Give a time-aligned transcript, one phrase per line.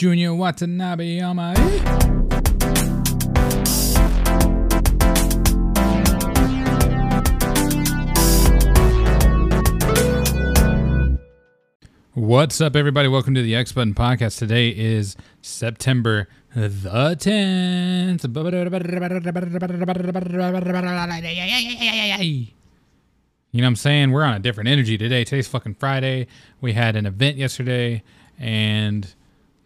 [0.00, 1.52] Junior Watanabe on my.
[12.14, 13.08] What's up, everybody?
[13.08, 14.38] Welcome to the X Button Podcast.
[14.38, 16.70] Today is September the
[17.20, 18.24] 10th.
[23.52, 24.12] You know what I'm saying?
[24.12, 25.24] We're on a different energy today.
[25.24, 26.26] Today's fucking Friday.
[26.62, 28.02] We had an event yesterday,
[28.38, 29.14] and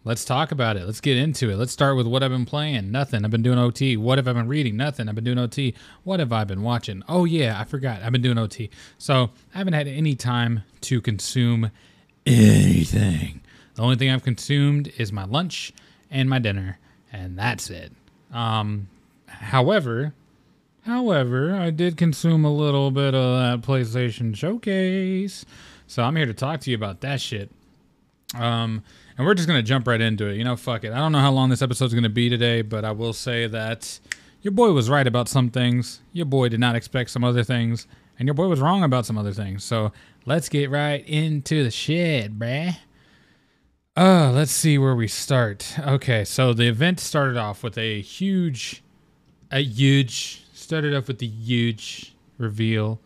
[0.05, 0.85] let's talk about it.
[0.85, 1.57] Let's get into it.
[1.57, 2.91] Let's start with what I've been playing.
[2.91, 3.25] Nothing.
[3.25, 3.97] I've been doing OT.
[3.97, 4.77] What have I been reading?
[4.77, 5.09] Nothing.
[5.09, 5.73] I've been doing OT.
[6.03, 7.03] What have I been watching?
[7.09, 8.01] Oh, yeah, I forgot.
[8.01, 8.69] I've been doing OT.
[8.97, 11.71] So I haven't had any time to consume
[12.25, 13.41] anything.
[13.73, 15.73] The only thing I've consumed is my lunch
[16.09, 16.79] and my dinner,
[17.11, 17.91] and that's it.
[18.31, 18.87] Um,
[19.27, 20.13] however,
[20.85, 25.45] however, I did consume a little bit of that PlayStation Showcase,
[25.87, 27.51] so I'm here to talk to you about that shit.
[28.33, 28.83] Um,
[29.17, 30.37] and we're just gonna jump right into it.
[30.37, 30.91] You know, fuck it.
[30.91, 33.99] I don't know how long this episode's gonna be today, but I will say that
[34.41, 36.01] your boy was right about some things.
[36.13, 37.87] Your boy did not expect some other things,
[38.19, 39.63] and your boy was wrong about some other things.
[39.63, 39.91] So
[40.25, 42.77] let's get right into the shit, bruh.
[43.97, 45.79] Uh, let's see where we start.
[45.79, 48.83] Okay, so the event started off with a huge,
[49.51, 52.99] a huge, started off with the huge reveal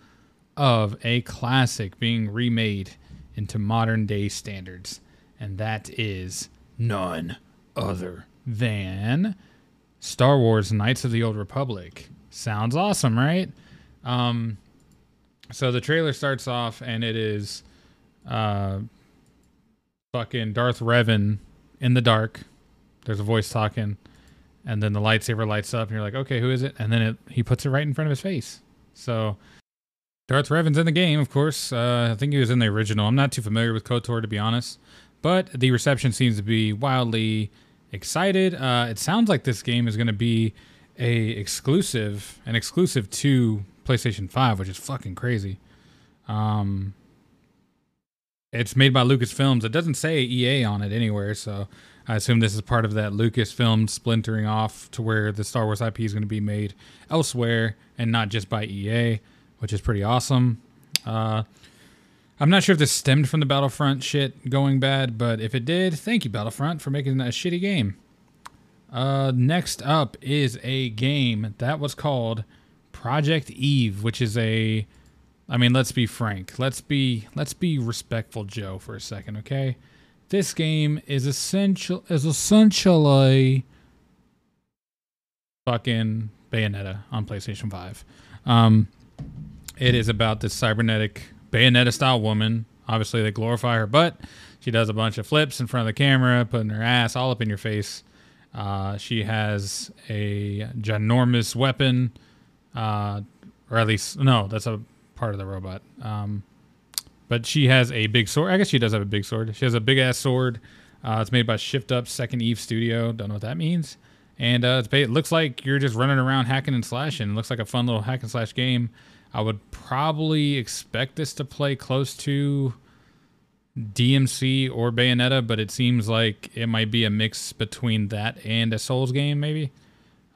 [0.58, 2.92] of a classic being remade
[3.36, 5.00] into modern day standards,
[5.40, 7.38] and that is none
[7.76, 9.36] other than
[10.00, 12.10] Star Wars Knights of the Old Republic.
[12.30, 13.50] Sounds awesome, right?
[14.04, 14.58] Um,
[15.52, 17.64] so the trailer starts off and it is
[18.28, 18.80] uh
[20.14, 21.38] fucking Darth Revan
[21.80, 22.42] in the dark.
[23.06, 23.98] There's a voice talking
[24.66, 27.02] and then the lightsaber lights up and you're like, "Okay, who is it?" And then
[27.02, 28.60] it, he puts it right in front of his face.
[28.94, 29.38] So
[30.28, 31.74] Darth Revan's in the game, of course.
[31.74, 33.08] Uh, I think he was in the original.
[33.08, 34.80] I'm not too familiar with KOTOR to be honest,
[35.22, 37.52] but the reception seems to be wildly
[37.92, 38.56] excited.
[38.56, 40.54] Uh, it sounds like this game is going to be
[40.98, 45.58] a exclusive, an exclusive to PlayStation 5, which is fucking crazy.
[46.28, 46.94] Um,
[48.52, 49.64] it's made by Lucasfilms.
[49.64, 51.68] It doesn't say EA on it anywhere, so
[52.08, 55.82] I assume this is part of that Lucasfilm splintering off to where the Star Wars
[55.82, 56.74] IP is going to be made
[57.10, 59.20] elsewhere and not just by EA,
[59.60, 60.62] which is pretty awesome.
[61.06, 61.44] Uh,
[62.40, 65.66] I'm not sure if this stemmed from the Battlefront shit going bad, but if it
[65.66, 67.98] did, thank you, Battlefront, for making a shitty game.
[68.92, 72.44] Uh, next up is a game that was called
[72.92, 74.88] Project Eve, which is a
[75.52, 76.60] I mean, let's be frank.
[76.60, 79.78] Let's be let's be respectful, Joe, for a second, okay?
[80.30, 83.66] This game is essential is essentially
[85.66, 88.06] fucking Bayonetta on PlayStation 5.
[88.46, 88.88] Um,
[89.78, 92.66] it is about this cybernetic Bayonetta style woman.
[92.88, 94.16] Obviously, they glorify her butt.
[94.60, 97.32] She does a bunch of flips in front of the camera, putting her ass all
[97.32, 98.04] up in your face.
[98.54, 102.12] Uh, she has a ginormous weapon,
[102.76, 103.22] uh,
[103.70, 104.82] or at least no, that's a
[105.16, 105.82] part of the robot.
[106.02, 106.44] Um,
[107.28, 108.52] but she has a big sword.
[108.52, 109.56] I guess she does have a big sword.
[109.56, 110.60] She has a big ass sword.
[111.04, 113.12] Uh, it's made by Shift Up Second Eve Studio.
[113.12, 113.98] Don't know what that means.
[114.38, 117.30] And uh, it looks like you're just running around hacking and slashing.
[117.30, 118.90] It looks like a fun little hack and slash game.
[119.34, 122.74] I would probably expect this to play close to
[123.78, 128.74] DMC or Bayonetta, but it seems like it might be a mix between that and
[128.74, 129.72] a Souls game, maybe.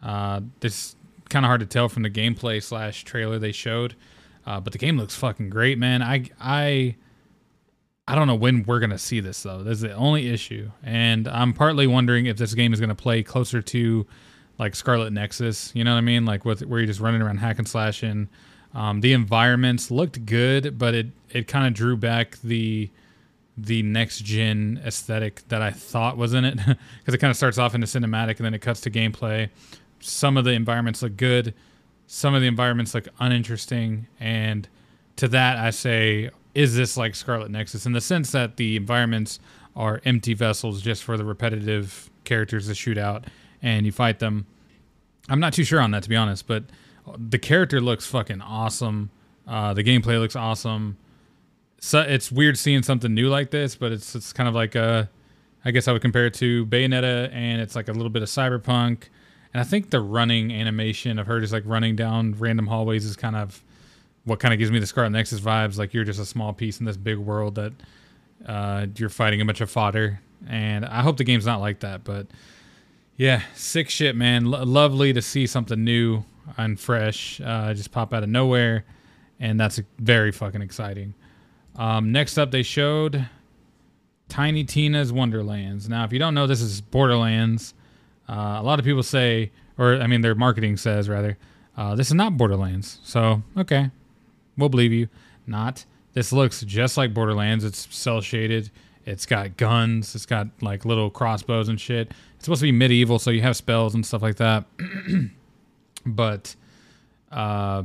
[0.02, 0.96] Uh, this
[1.30, 3.96] kind of hard to tell from the gameplay slash trailer they showed,
[4.46, 6.02] uh, but the game looks fucking great, man.
[6.02, 6.96] I I
[8.08, 9.64] I don't know when we're gonna see this though.
[9.64, 13.62] That's the only issue, and I'm partly wondering if this game is gonna play closer
[13.62, 14.06] to
[14.60, 15.72] like Scarlet Nexus.
[15.74, 16.26] You know what I mean?
[16.26, 18.30] Like with where you're just running around hack and slashing.
[18.74, 22.90] Um, the environments looked good, but it it kind of drew back the
[23.56, 26.56] the next gen aesthetic that I thought was in it
[27.00, 29.50] because it kind of starts off in a cinematic and then it cuts to gameplay.
[30.00, 31.54] Some of the environments look good,
[32.08, 34.68] some of the environments look uninteresting, and
[35.18, 39.40] to that I say, is this like Scarlet Nexus in the sense that the environments
[39.76, 43.26] are empty vessels just for the repetitive characters to shoot out
[43.62, 44.46] and you fight them?
[45.30, 46.64] I'm not too sure on that to be honest, but
[47.18, 49.10] the character looks fucking awesome.
[49.48, 50.98] Uh, the gameplay looks awesome
[51.84, 55.10] so it's weird seeing something new like this, but it's it's kind of like a,
[55.66, 58.30] I guess I would compare it to Bayonetta, and it's like a little bit of
[58.30, 59.10] cyberpunk,
[59.54, 63.18] and I think the running animation of her just like running down random hallways is
[63.18, 63.62] kind of
[64.24, 65.78] what kind of gives me the Scarlet Nexus vibes.
[65.78, 67.74] Like you're just a small piece in this big world that
[68.48, 72.06] uh, you're fighting a bunch of fodder, and I hope the game's not like that.
[72.06, 72.28] But
[73.18, 74.46] yeah, sick shit, man.
[74.46, 76.24] L- lovely to see something new
[76.58, 78.86] and fresh uh, just pop out of nowhere,
[79.40, 81.14] and that's very fucking exciting.
[81.76, 83.28] Um, next up, they showed
[84.30, 85.90] Tiny Tina's Wonderlands.
[85.90, 87.74] Now, if you don't know, this is Borderlands.
[88.30, 91.38] Uh, a lot of people say, or I mean, their marketing says rather,
[91.76, 93.00] uh, this is not Borderlands.
[93.04, 93.90] So, okay,
[94.58, 95.08] we'll believe you.
[95.46, 95.86] Not.
[96.14, 97.64] This looks just like Borderlands.
[97.66, 98.72] It's cell shaded.
[99.06, 100.16] It's got guns.
[100.16, 102.12] It's got like little crossbows and shit.
[102.36, 104.66] It's supposed to be medieval, so you have spells and stuff like that.
[106.06, 106.56] but
[107.32, 107.84] uh,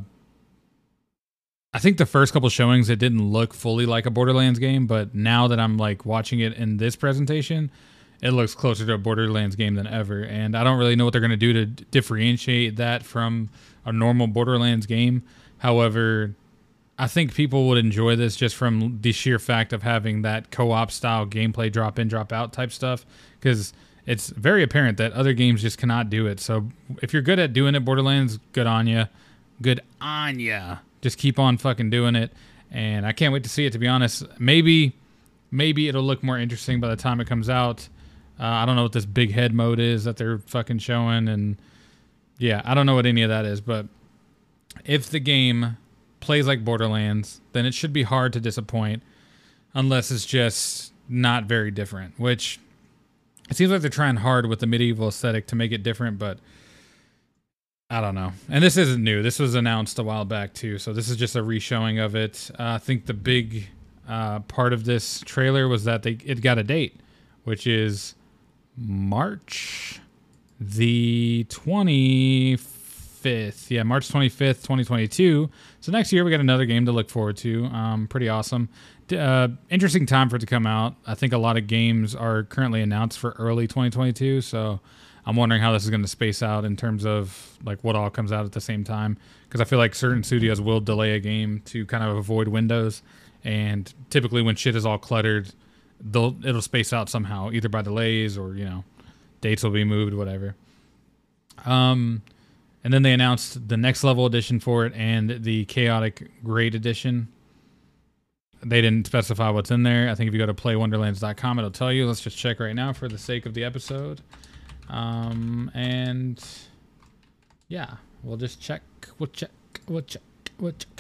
[1.72, 5.14] I think the first couple showings it didn't look fully like a Borderlands game, but
[5.14, 7.70] now that I'm like watching it in this presentation,
[8.22, 10.22] it looks closer to a Borderlands game than ever.
[10.22, 13.50] And I don't really know what they're going to do to differentiate that from
[13.84, 15.22] a normal Borderlands game.
[15.58, 16.34] However,
[16.98, 20.90] I think people would enjoy this just from the sheer fact of having that co-op
[20.90, 23.06] style gameplay drop in drop out type stuff
[23.38, 23.72] because
[24.08, 26.40] it's very apparent that other games just cannot do it.
[26.40, 26.70] So
[27.02, 29.04] if you're good at doing it Borderlands, good on you.
[29.60, 30.78] Good on ya.
[31.02, 32.32] Just keep on fucking doing it
[32.70, 34.24] and I can't wait to see it to be honest.
[34.38, 34.94] Maybe
[35.50, 37.86] maybe it'll look more interesting by the time it comes out.
[38.40, 41.58] Uh, I don't know what this big head mode is that they're fucking showing and
[42.38, 43.88] yeah, I don't know what any of that is, but
[44.86, 45.76] if the game
[46.20, 49.02] plays like Borderlands, then it should be hard to disappoint
[49.74, 52.58] unless it's just not very different, which
[53.48, 56.38] it seems like they're trying hard with the medieval aesthetic to make it different, but
[57.90, 58.32] I don't know.
[58.48, 59.22] And this isn't new.
[59.22, 62.50] This was announced a while back too, so this is just a reshowing of it.
[62.58, 63.68] Uh, I think the big
[64.08, 67.00] uh, part of this trailer was that they it got a date,
[67.44, 68.14] which is
[68.76, 70.00] March
[70.60, 72.78] the 25th
[73.22, 73.70] 25th.
[73.70, 75.50] Yeah, March 25th, 2022.
[75.80, 77.66] So next year we got another game to look forward to.
[77.66, 78.68] Um, pretty awesome.
[79.12, 80.94] Uh, interesting time for it to come out.
[81.06, 84.40] I think a lot of games are currently announced for early 2022.
[84.40, 84.80] So
[85.24, 88.10] I'm wondering how this is going to space out in terms of like what all
[88.10, 89.18] comes out at the same time.
[89.46, 93.02] Because I feel like certain studios will delay a game to kind of avoid windows.
[93.44, 95.52] And typically when shit is all cluttered,
[96.00, 98.84] they'll it'll space out somehow, either by delays or you know
[99.40, 100.54] dates will be moved, whatever.
[101.64, 102.22] Um,
[102.84, 107.28] and then they announced the next level edition for it and the chaotic great edition.
[108.62, 110.10] They didn't specify what's in there.
[110.10, 112.06] I think if you go to playwonderlands.com, it'll tell you.
[112.06, 114.20] Let's just check right now for the sake of the episode.
[114.88, 116.44] Um, and
[117.68, 118.82] yeah, we'll just check.
[119.18, 119.50] We'll check.
[119.86, 120.22] We'll check.
[120.58, 120.90] We'll check.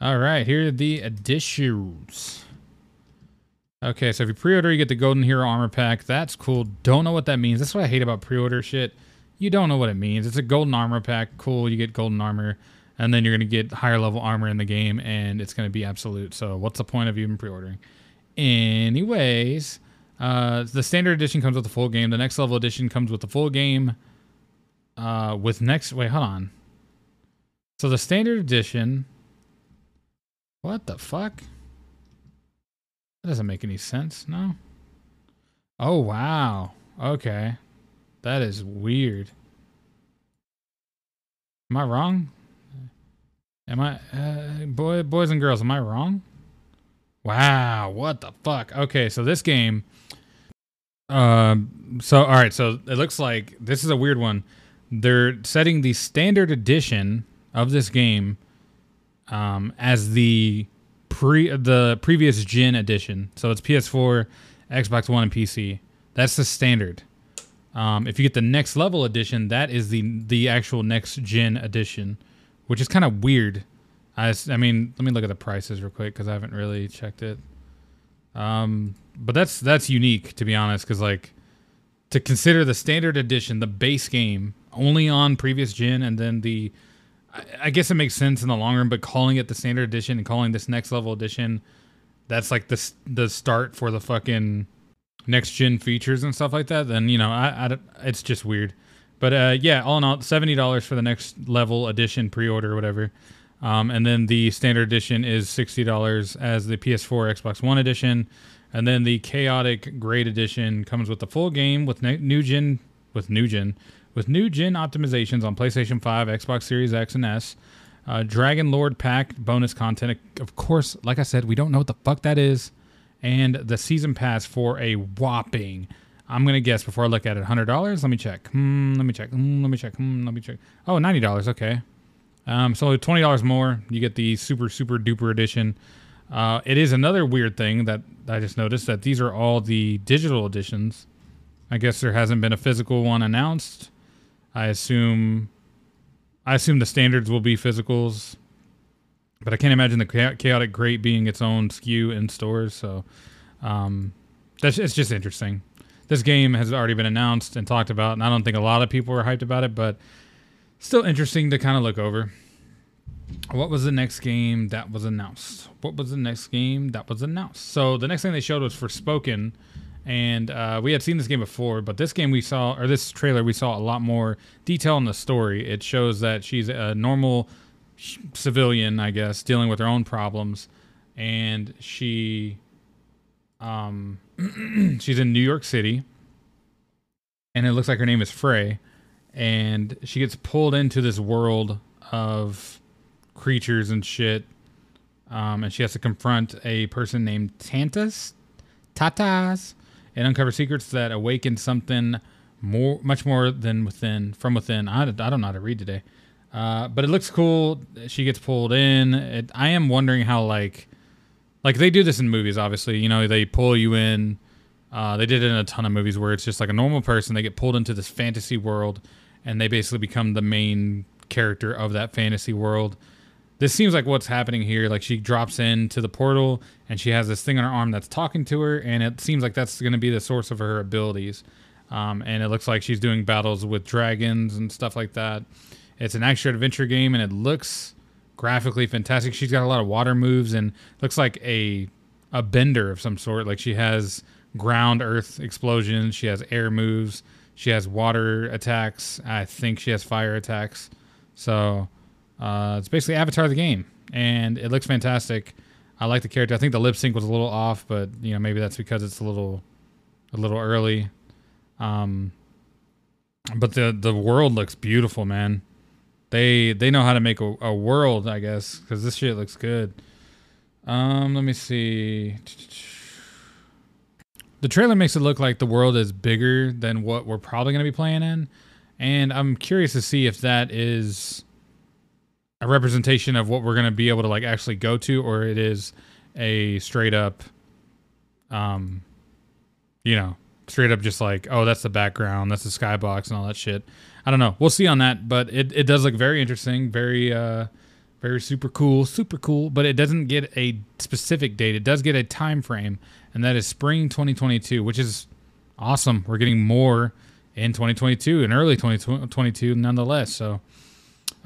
[0.00, 2.44] All right, here are the additions.
[3.82, 6.04] Okay, so if you pre-order, you get the Golden Hero Armor Pack.
[6.04, 6.64] That's cool.
[6.82, 7.60] Don't know what that means.
[7.60, 8.94] That's what I hate about pre-order shit.
[9.38, 10.26] You don't know what it means.
[10.26, 11.36] It's a Golden Armor Pack.
[11.36, 12.58] Cool, you get Golden Armor,
[12.98, 15.84] and then you're to get higher level armor in the game, and it's to be
[15.84, 16.32] absolute.
[16.32, 17.78] So what's the point of even pre-ordering?
[18.36, 19.80] Anyways,
[20.18, 22.10] uh, the Standard Edition comes with the full game.
[22.10, 23.96] The Next Level Edition comes with the full game.
[24.96, 25.92] Uh, with next...
[25.92, 26.50] Wait, hold on.
[27.78, 29.04] So the Standard Edition...
[30.62, 31.42] What the fuck?
[33.22, 34.56] That doesn't make any sense, no?
[35.78, 36.72] Oh, wow.
[37.00, 37.56] Okay.
[38.26, 39.30] That is weird.
[41.70, 42.32] Am I wrong?
[43.68, 46.22] Am I, uh, boy, boys and girls, am I wrong?
[47.22, 48.76] Wow, what the fuck?
[48.76, 49.84] Okay, so this game,
[51.08, 54.42] um, so, all right, so it looks like this is a weird one.
[54.90, 57.24] They're setting the standard edition
[57.54, 58.38] of this game
[59.28, 60.66] um, as the
[61.10, 63.30] pre the previous gen edition.
[63.36, 64.26] So it's PS4,
[64.68, 65.78] Xbox One, and PC.
[66.14, 67.04] That's the standard.
[67.76, 71.58] Um, if you get the next level edition, that is the the actual next gen
[71.58, 72.16] edition,
[72.66, 73.64] which is kind of weird.
[74.16, 76.88] I, I mean, let me look at the prices real quick because I haven't really
[76.88, 77.38] checked it.
[78.34, 81.34] Um, but that's that's unique to be honest, because like
[82.10, 86.72] to consider the standard edition, the base game only on previous gen, and then the
[87.60, 90.16] I guess it makes sense in the long run, but calling it the standard edition
[90.16, 91.60] and calling this next level edition,
[92.26, 94.66] that's like the the start for the fucking
[95.26, 96.88] next gen features and stuff like that.
[96.88, 98.74] Then you know, I, I it's just weird.
[99.18, 102.74] But uh, yeah, all in all, seventy dollars for the next level edition pre-order or
[102.74, 103.12] whatever,
[103.62, 108.28] um, and then the standard edition is sixty dollars as the PS4, Xbox One edition,
[108.72, 112.78] and then the chaotic great edition comes with the full game with new gen
[113.14, 113.76] with new gen
[114.16, 117.54] with new gen optimizations on PlayStation 5, Xbox Series X and S.
[118.06, 120.18] Uh, Dragon Lord pack bonus content.
[120.40, 122.72] Of course, like I said, we don't know what the fuck that is.
[123.26, 125.88] And the season pass for a whopping,
[126.28, 128.02] I'm to guess before I look at it, $100.
[128.02, 128.48] Let me check.
[128.52, 129.30] Hmm, let me check.
[129.30, 129.96] Hmm, let me check.
[129.96, 130.58] Hmm, let me check.
[130.86, 131.48] Oh, $90.
[131.48, 131.82] Okay.
[132.46, 133.82] Um, so $20 more.
[133.90, 135.76] You get the super, super duper edition.
[136.30, 139.98] Uh, it is another weird thing that I just noticed that these are all the
[139.98, 141.08] digital editions.
[141.68, 143.90] I guess there hasn't been a physical one announced.
[144.54, 145.48] I assume
[146.46, 148.36] I assume the standards will be physicals.
[149.42, 152.74] But I can't imagine the chaotic great being its own SKU in stores.
[152.74, 153.04] So
[153.62, 154.12] um,
[154.62, 155.62] that's it's just interesting.
[156.08, 158.82] This game has already been announced and talked about, and I don't think a lot
[158.82, 159.96] of people were hyped about it, but
[160.78, 162.32] still interesting to kind of look over.
[163.50, 165.68] What was the next game that was announced?
[165.80, 167.70] What was the next game that was announced?
[167.72, 169.52] So the next thing they showed was Forspoken,
[170.04, 173.10] and uh, we had seen this game before, but this game we saw, or this
[173.10, 175.68] trailer, we saw a lot more detail in the story.
[175.68, 177.48] It shows that she's a normal
[178.34, 180.68] civilian, I guess, dealing with her own problems,
[181.16, 182.58] and she,
[183.60, 184.18] um,
[185.00, 186.04] she's in New York City,
[187.54, 188.78] and it looks like her name is Frey,
[189.32, 191.78] and she gets pulled into this world
[192.12, 192.80] of
[193.34, 194.44] creatures and shit.
[195.30, 198.32] Um, and she has to confront a person named Tantas,
[198.94, 199.74] Tatas,
[200.14, 202.20] and uncover secrets that awaken something
[202.60, 204.88] more, much more than within, from within.
[204.88, 206.02] I, I don't know how to read today,
[206.56, 207.80] uh, but it looks cool.
[208.08, 209.14] She gets pulled in.
[209.14, 210.88] It, I am wondering how like,
[211.62, 212.58] like they do this in movies.
[212.58, 214.38] Obviously, you know they pull you in.
[214.92, 217.02] Uh, they did it in a ton of movies where it's just like a normal
[217.02, 217.34] person.
[217.34, 219.00] They get pulled into this fantasy world,
[219.44, 222.96] and they basically become the main character of that fantasy world
[223.58, 224.88] this seems like what's happening here.
[224.88, 228.08] Like she drops into the portal and she has this thing on her arm that's
[228.08, 230.78] talking to her, and it seems like that's going to be the source of her
[230.78, 231.42] abilities.
[231.90, 235.44] Um, and it looks like she's doing battles with dragons and stuff like that.
[235.98, 237.94] It's an action adventure game, and it looks
[238.36, 239.34] graphically fantastic.
[239.34, 241.88] She's got a lot of water moves and looks like a
[242.32, 243.46] a bender of some sort.
[243.46, 244.22] Like she has
[244.56, 247.22] ground earth explosions, she has air moves,
[247.54, 249.20] she has water attacks.
[249.24, 250.90] I think she has fire attacks.
[251.34, 251.88] So
[252.38, 255.54] uh, it's basically Avatar the game, and it looks fantastic.
[255.98, 256.54] I like the character.
[256.54, 259.02] I think the lip sync was a little off, but you know maybe that's because
[259.02, 259.62] it's a little
[260.32, 261.08] a little early.
[261.78, 262.32] Um,
[263.54, 265.62] but the the world looks beautiful, man.
[266.30, 269.56] They they know how to make a, a world, I guess, because this shit looks
[269.56, 269.94] good.
[270.86, 272.36] Um, let me see.
[274.60, 277.84] The trailer makes it look like the world is bigger than what we're probably going
[277.84, 278.48] to be playing in,
[278.98, 281.44] and I'm curious to see if that is
[282.60, 285.42] a representation of what we're going to be able to like actually go to or
[285.42, 285.92] it is
[286.36, 287.42] a straight up
[288.50, 289.02] um
[290.04, 293.46] you know straight up just like oh that's the background that's the skybox and all
[293.46, 293.82] that shit
[294.26, 297.32] i don't know we'll see on that but it, it does look very interesting very
[297.32, 297.66] uh
[298.20, 302.14] very super cool super cool but it doesn't get a specific date it does get
[302.14, 302.98] a time frame
[303.32, 305.26] and that is spring 2022 which is
[305.78, 307.12] awesome we're getting more
[307.54, 310.60] in 2022 and early 2022 nonetheless so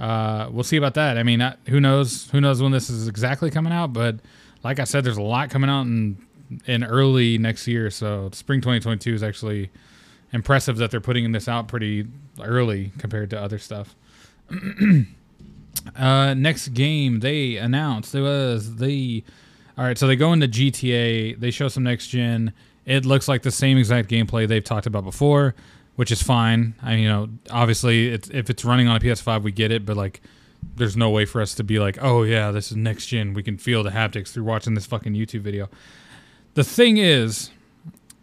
[0.01, 1.19] uh, we'll see about that.
[1.19, 2.31] I mean, who knows?
[2.31, 3.93] Who knows when this is exactly coming out?
[3.93, 4.17] But
[4.65, 6.17] like I said, there's a lot coming out in
[6.67, 7.91] in early next year.
[7.91, 9.71] So spring 2022 is actually
[10.33, 12.07] impressive that they're putting this out pretty
[12.45, 13.95] early compared to other stuff.
[15.97, 19.25] uh, next game they announced it was the
[19.79, 19.97] all right.
[19.97, 21.39] So they go into GTA.
[21.41, 22.53] They show some next gen.
[22.85, 25.55] It looks like the same exact gameplay they've talked about before
[26.01, 26.73] which is fine.
[26.83, 29.85] I mean, you know, obviously, it's, if it's running on a PS5, we get it,
[29.85, 30.23] but like,
[30.77, 33.35] there's no way for us to be like, oh yeah, this is next gen.
[33.35, 35.69] We can feel the haptics through watching this fucking YouTube video.
[36.55, 37.51] The thing is,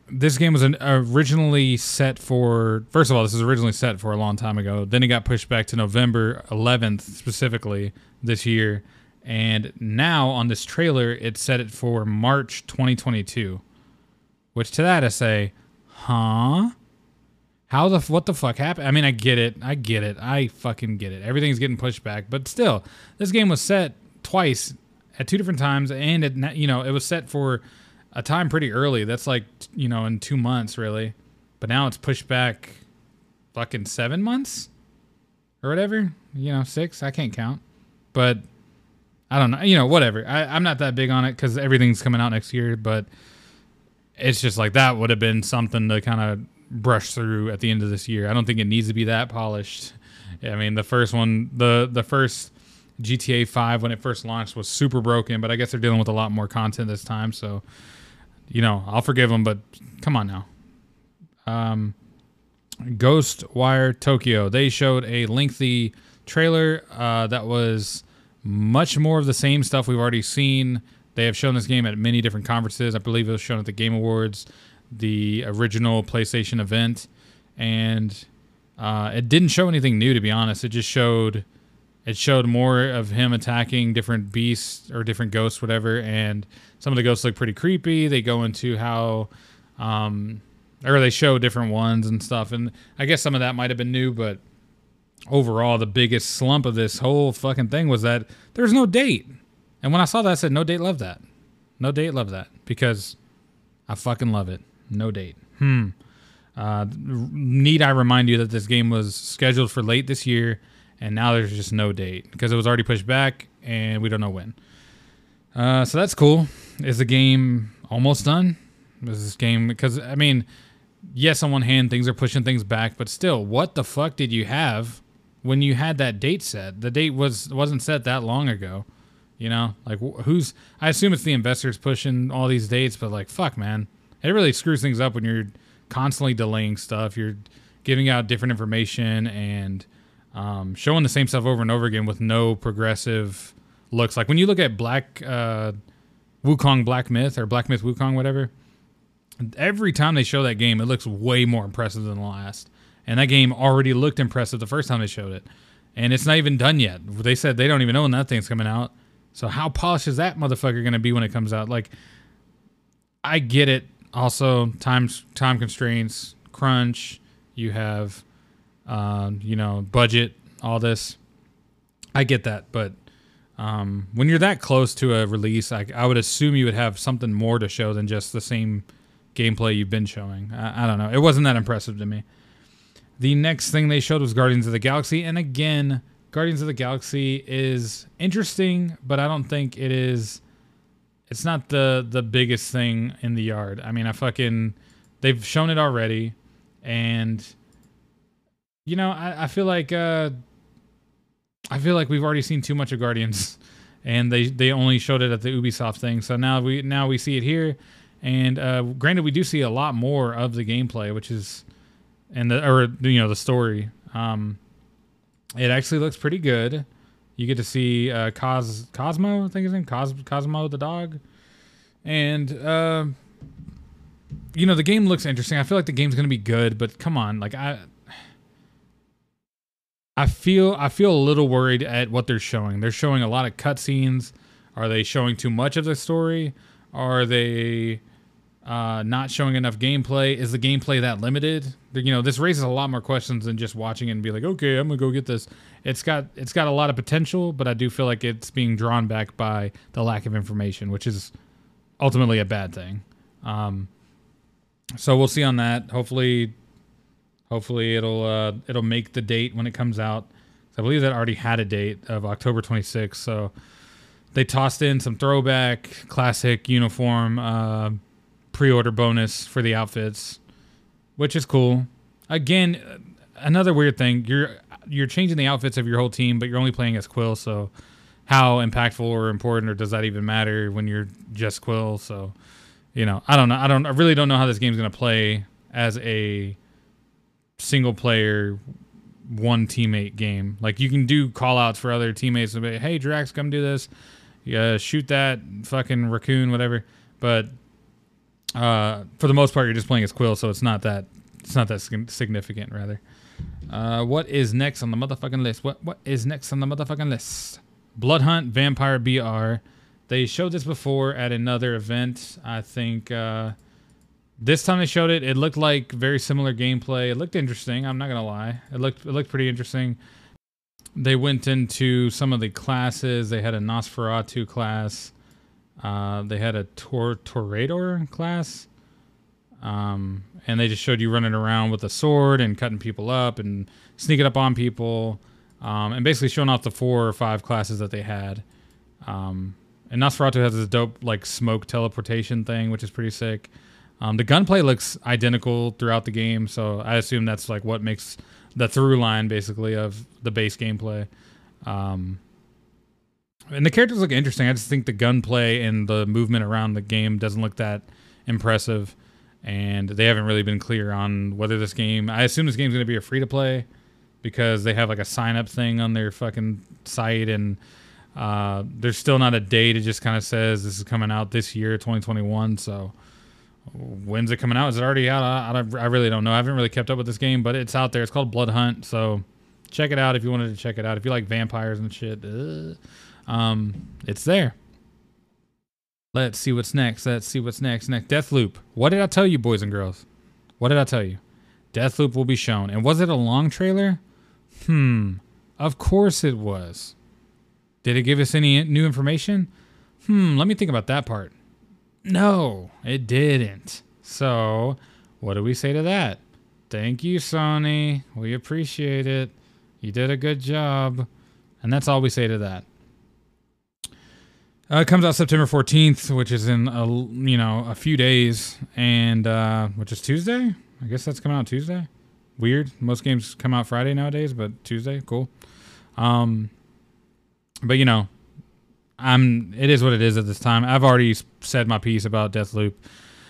[0.10, 2.86] this game was an, originally set for.
[2.90, 4.86] First of all, this was originally set for a long time ago.
[4.86, 8.84] Then it got pushed back to November 11th, specifically this year.
[9.24, 13.62] And now on this trailer, it set it for March 2022.
[14.54, 15.54] Which to that I say,
[15.88, 16.72] huh?
[17.68, 18.88] How the what the fuck happened?
[18.88, 19.58] I mean, I get it.
[19.62, 20.18] I get it.
[20.22, 21.22] I fucking get it.
[21.22, 22.84] Everything's getting pushed back, but still,
[23.18, 24.74] this game was set twice
[25.20, 27.62] at two different times, and it you know it was set for
[28.14, 29.04] a time pretty early.
[29.04, 29.44] That's like
[29.76, 31.14] you know in two months really,
[31.60, 32.72] but now it's pushed back,
[33.54, 34.70] fucking seven months,
[35.64, 36.14] or whatever.
[36.34, 37.04] You know, six.
[37.04, 37.62] I can't count,
[38.14, 38.40] but
[39.30, 39.62] I don't know.
[39.62, 40.26] You know, whatever.
[40.28, 43.06] I, I'm not that big on it because everything's coming out next year, but
[44.18, 47.72] it's just like that would have been something to kind of brush through at the
[47.72, 48.30] end of this year.
[48.30, 49.94] I don't think it needs to be that polished.
[50.44, 52.52] I mean, the first one, the the first
[53.02, 56.08] GTA 5 when it first launched was super broken, but I guess they're dealing with
[56.08, 57.62] a lot more content this time, so
[58.48, 59.60] you know, I'll forgive them, but
[60.02, 60.46] come on now.
[61.46, 61.94] Um
[62.82, 64.50] Ghostwire Tokyo.
[64.50, 65.94] They showed a lengthy
[66.26, 68.04] trailer uh, that was
[68.44, 70.82] much more of the same stuff we've already seen.
[71.16, 72.94] They have shown this game at many different conferences.
[72.94, 74.46] I believe it was shown at the Game Awards
[74.92, 77.08] the original PlayStation event,
[77.58, 78.26] and
[78.78, 80.14] uh, it didn't show anything new.
[80.14, 81.44] To be honest, it just showed
[82.08, 86.00] it showed more of him attacking different beasts or different ghosts, whatever.
[86.00, 86.48] And
[86.80, 88.08] some of the ghosts look pretty creepy.
[88.08, 89.28] They go into how,
[89.78, 90.42] um,
[90.86, 92.54] or they show different ones and stuff.
[92.54, 94.40] And I guess some of that might have been new, but
[95.30, 99.28] overall, the biggest slump of this whole fucking thing was that there's no date.
[99.84, 101.22] And when I saw that, I said, "No date, love that.
[101.78, 103.18] No date, love that." Because
[103.90, 104.62] I fucking love it.
[104.90, 105.36] No date.
[105.60, 105.90] Hmm.
[106.56, 110.62] Uh, need I remind you that this game was scheduled for late this year,
[111.00, 114.22] and now there's just no date because it was already pushed back, and we don't
[114.22, 114.54] know when.
[115.56, 116.48] Uh, so that's cool.
[116.84, 118.58] Is the game almost done?
[119.04, 120.46] Is this game because I mean,
[121.14, 124.32] yes, on one hand things are pushing things back, but still, what the fuck did
[124.32, 125.02] you have
[125.44, 126.82] when you had that date set?
[126.82, 128.86] The date was wasn't set that long ago.
[129.38, 130.54] You know, like who's?
[130.82, 133.88] I assume it's the investors pushing all these dates, but like, fuck, man,
[134.24, 135.48] it really screws things up when you're
[135.90, 137.16] constantly delaying stuff.
[137.16, 137.38] You're
[137.84, 139.86] giving out different information and
[140.38, 143.54] um, showing the same stuff over and over again with no progressive
[143.92, 144.16] looks.
[144.16, 145.72] Like when you look at Black uh,
[146.46, 148.52] Wukong Black Myth or Black Myth Wukong, whatever.
[149.56, 152.70] Every time they show that game, it looks way more impressive than the last.
[153.06, 155.46] And that game already looked impressive the first time they showed it.
[155.96, 157.02] And it's not even done yet.
[157.06, 158.92] They said they don't even know when that thing's coming out.
[159.34, 161.70] So how polished is that motherfucker going to be when it comes out?
[161.70, 161.90] Like,
[163.24, 163.86] I get it.
[164.14, 167.22] Also, time time constraints, crunch.
[167.54, 168.24] You have,
[168.88, 171.18] um, you know, budget, all this.
[172.16, 172.94] I get that, but
[173.58, 177.00] um, when you're that close to a release, I, I, would assume you would have
[177.00, 178.84] something more to show than just the same
[179.36, 180.52] gameplay you've been showing.
[180.54, 181.10] I, I don't know.
[181.10, 182.24] It wasn't that impressive to me.
[183.20, 186.02] The next thing they showed was Guardians of the Galaxy, and again,
[186.32, 190.42] Guardians of the Galaxy is interesting, but I don't think it is.
[191.30, 193.82] It's not the the biggest thing in the yard.
[193.84, 194.76] I mean, I fucking
[195.22, 196.34] they've shown it already,
[196.84, 197.44] and
[198.88, 200.30] you know, I, I feel like uh,
[201.70, 203.58] I feel like we've already seen too much of Guardians,
[204.06, 206.22] and they they only showed it at the Ubisoft thing.
[206.22, 207.76] So now we now we see it here,
[208.22, 211.66] and uh, granted, we do see a lot more of the gameplay, which is
[212.34, 213.90] and the or you know the story.
[214.14, 214.58] Um,
[215.58, 216.86] it actually looks pretty good.
[217.36, 221.20] You get to see uh, Cos Cosmo, I think his name Cos Cosmo the dog,
[222.06, 223.06] and uh,
[224.56, 225.58] you know the game looks interesting.
[225.58, 227.80] I feel like the game's gonna be good, but come on, like I.
[230.18, 232.80] I feel I feel a little worried at what they're showing.
[232.80, 234.34] They're showing a lot of cutscenes.
[234.76, 236.54] Are they showing too much of the story?
[236.92, 238.02] Are they
[238.66, 240.36] uh, not showing enough gameplay?
[240.36, 241.76] Is the gameplay that limited?
[241.94, 244.44] You know, this raises a lot more questions than just watching it and be like,
[244.44, 245.48] okay, I'm gonna go get this.
[245.84, 248.76] It's got it's got a lot of potential, but I do feel like it's being
[248.76, 251.32] drawn back by the lack of information, which is
[252.00, 253.04] ultimately a bad thing.
[253.44, 253.88] Um,
[254.96, 255.92] so we'll see on that.
[255.92, 256.54] Hopefully,
[257.50, 260.28] hopefully it'll uh, it'll make the date when it comes out.
[260.78, 263.16] I believe that already had a date of October 26th.
[263.16, 263.52] So
[264.34, 267.40] they tossed in some throwback classic uniform.
[267.40, 267.90] Uh,
[268.58, 270.40] pre-order bonus for the outfits,
[271.16, 271.86] which is cool.
[272.28, 274.58] Again, another weird thing you're
[274.90, 277.36] you're changing the outfits of your whole team, but you're only playing as Quill.
[277.36, 277.70] So,
[278.26, 282.00] how impactful or important, or does that even matter when you're just Quill?
[282.00, 282.34] So,
[282.96, 283.58] you know, I don't know.
[283.58, 283.86] I don't.
[283.86, 286.58] I really don't know how this game's gonna play as a
[287.60, 288.60] single player
[289.30, 290.58] one teammate game.
[290.62, 293.62] Like you can do call outs for other teammates and be, hey Drax, come do
[293.62, 293.90] this.
[294.44, 296.86] Yeah, shoot that fucking raccoon, whatever.
[297.20, 297.48] But
[298.56, 301.06] uh, for the most part, you're just playing as Quill, so it's not that
[301.40, 302.72] it's not that significant.
[302.72, 303.02] Rather,
[303.70, 305.64] uh, what is next on the motherfucking list?
[305.64, 307.60] What what is next on the motherfucking list?
[307.98, 309.56] Blood Hunt Vampire BR.
[310.08, 312.38] They showed this before at another event.
[312.46, 313.52] I think uh,
[314.40, 315.24] this time they showed it.
[315.24, 317.12] It looked like very similar gameplay.
[317.12, 317.86] It looked interesting.
[317.86, 318.62] I'm not gonna lie.
[318.72, 319.98] It looked it looked pretty interesting.
[320.96, 323.30] They went into some of the classes.
[323.30, 325.12] They had a Nosferatu class.
[325.84, 328.68] Uh, they had a tor- Toreador class.
[329.62, 333.38] Um, and they just showed you running around with a sword and cutting people up
[333.38, 335.20] and sneaking up on people.
[335.62, 338.44] Um, and basically showing off the four or five classes that they had.
[339.06, 339.56] Um,
[339.92, 343.50] and Nosferatu has this dope like smoke teleportation thing, which is pretty sick.
[344.00, 348.18] Um, the gunplay looks identical throughout the game, so I assume that's like what makes
[348.56, 351.08] the through line basically of the base gameplay.
[351.66, 352.20] Um,
[353.50, 354.48] and the characters look interesting.
[354.48, 357.82] I just think the gunplay and the movement around the game doesn't look that
[358.28, 358.96] impressive,
[359.44, 362.10] and they haven't really been clear on whether this game.
[362.10, 363.66] I assume this game's going to be a free to play
[364.22, 367.58] because they have like a sign up thing on their fucking site, and
[368.16, 369.78] uh, there's still not a date.
[369.78, 372.58] It just kind of says this is coming out this year, 2021.
[372.58, 372.92] So
[373.74, 374.70] when's it coming out?
[374.70, 375.24] Is it already out?
[375.24, 376.32] I, I, I really don't know.
[376.32, 378.02] I haven't really kept up with this game, but it's out there.
[378.02, 378.86] It's called Blood Hunt.
[378.86, 379.24] So
[379.70, 380.98] check it out if you wanted to check it out.
[380.98, 382.24] If you like vampires and shit.
[382.24, 382.74] Uh,
[383.32, 384.56] um, it's there.
[386.14, 387.06] Let's see what's next.
[387.06, 387.90] Let's see what's next.
[387.90, 388.56] Next, Deathloop.
[388.74, 390.06] What did I tell you, boys and girls?
[390.58, 391.18] What did I tell you?
[391.74, 392.70] Deathloop will be shown.
[392.70, 394.00] And was it a long trailer?
[394.66, 395.16] Hmm.
[395.60, 396.96] Of course it was.
[397.84, 399.48] Did it give us any new information?
[400.06, 401.32] Hmm, let me think about that part.
[402.08, 403.82] No, it didn't.
[404.02, 404.78] So,
[405.20, 406.20] what do we say to that?
[406.70, 408.04] Thank you, Sony.
[408.16, 409.30] We appreciate it.
[409.82, 411.06] You did a good job.
[411.62, 412.64] And that's all we say to that.
[414.70, 418.58] Uh, it comes out September 14th, which is in a you know a few days,
[418.76, 420.54] and uh, which is Tuesday.
[420.82, 421.88] I guess that's coming out Tuesday.
[422.38, 422.72] Weird.
[422.80, 425.30] Most games come out Friday nowadays, but Tuesday, cool.
[425.96, 426.50] Um,
[427.64, 428.08] but you know,
[429.00, 429.54] I'm.
[429.58, 430.66] It is what it is at this time.
[430.66, 432.74] I've already said my piece about Deathloop.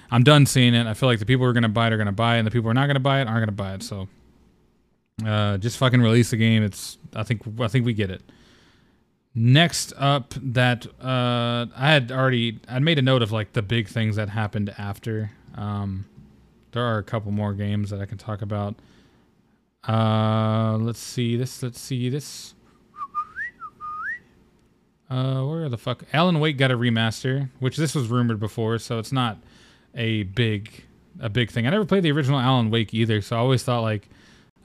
[0.10, 0.88] I'm done seeing it.
[0.88, 2.48] I feel like the people who are gonna buy it are gonna buy it, and
[2.48, 3.84] the people who are not gonna buy it aren't gonna buy it.
[3.84, 4.08] So,
[5.26, 6.64] uh, just fucking release the game.
[6.64, 6.98] It's.
[7.16, 7.42] I think.
[7.60, 8.22] I think we get it.
[9.36, 13.88] Next up, that uh, I had already I made a note of like the big
[13.88, 15.32] things that happened after.
[15.56, 16.06] Um,
[16.72, 18.76] there are a couple more games that I can talk about.
[19.88, 21.62] Uh, let's see this.
[21.62, 22.54] Let's see this.
[25.10, 26.04] Uh, where the fuck?
[26.12, 29.38] Alan Wake got a remaster, which this was rumored before, so it's not
[29.96, 30.84] a big
[31.20, 31.66] a big thing.
[31.66, 34.08] I never played the original Alan Wake either, so I always thought like,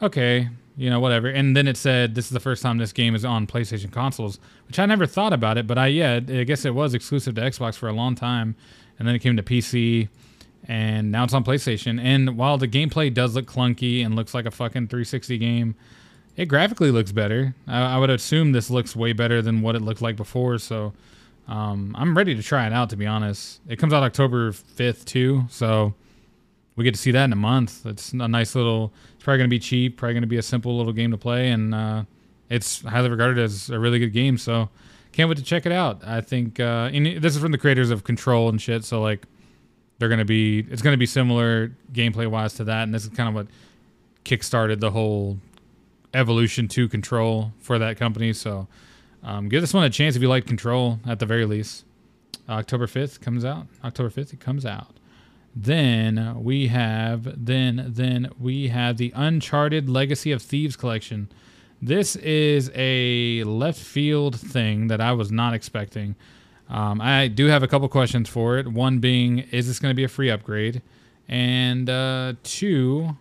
[0.02, 1.28] okay, you know, whatever.
[1.28, 4.38] And then it said this is the first time this game is on PlayStation consoles,
[4.66, 7.40] which I never thought about it, but I yeah, I guess it was exclusive to
[7.40, 8.56] Xbox for a long time,
[8.98, 10.08] and then it came to PC,
[10.66, 12.00] and now it's on PlayStation.
[12.00, 15.74] And while the gameplay does look clunky and looks like a fucking 360 game,
[16.36, 17.54] it graphically looks better.
[17.66, 20.92] I, I would assume this looks way better than what it looked like before, so.
[21.48, 22.90] Um, I'm ready to try it out.
[22.90, 25.92] To be honest, it comes out October 5th too, so
[26.76, 27.84] we get to see that in a month.
[27.84, 28.92] It's a nice little.
[29.14, 29.96] It's probably going to be cheap.
[29.96, 32.04] Probably going to be a simple little game to play, and uh,
[32.48, 34.38] it's highly regarded as a really good game.
[34.38, 34.68] So
[35.12, 36.02] can't wait to check it out.
[36.04, 38.84] I think uh, this is from the creators of Control and shit.
[38.84, 39.26] So like
[39.98, 40.60] they're going to be.
[40.70, 43.46] It's going to be similar gameplay wise to that, and this is kind of what
[44.24, 45.38] kickstarted the whole
[46.14, 48.32] evolution to Control for that company.
[48.32, 48.68] So
[49.22, 51.84] um, give this one a chance if you like Control at the very least.
[52.48, 53.66] October 5th comes out.
[53.84, 54.96] October 5th it comes out.
[55.54, 61.28] Then we have then then we have the Uncharted Legacy of Thieves collection.
[61.80, 66.14] This is a left field thing that I was not expecting.
[66.68, 68.68] Um, I do have a couple questions for it.
[68.68, 70.80] One being, is this going to be a free upgrade?
[71.28, 73.16] And uh, two,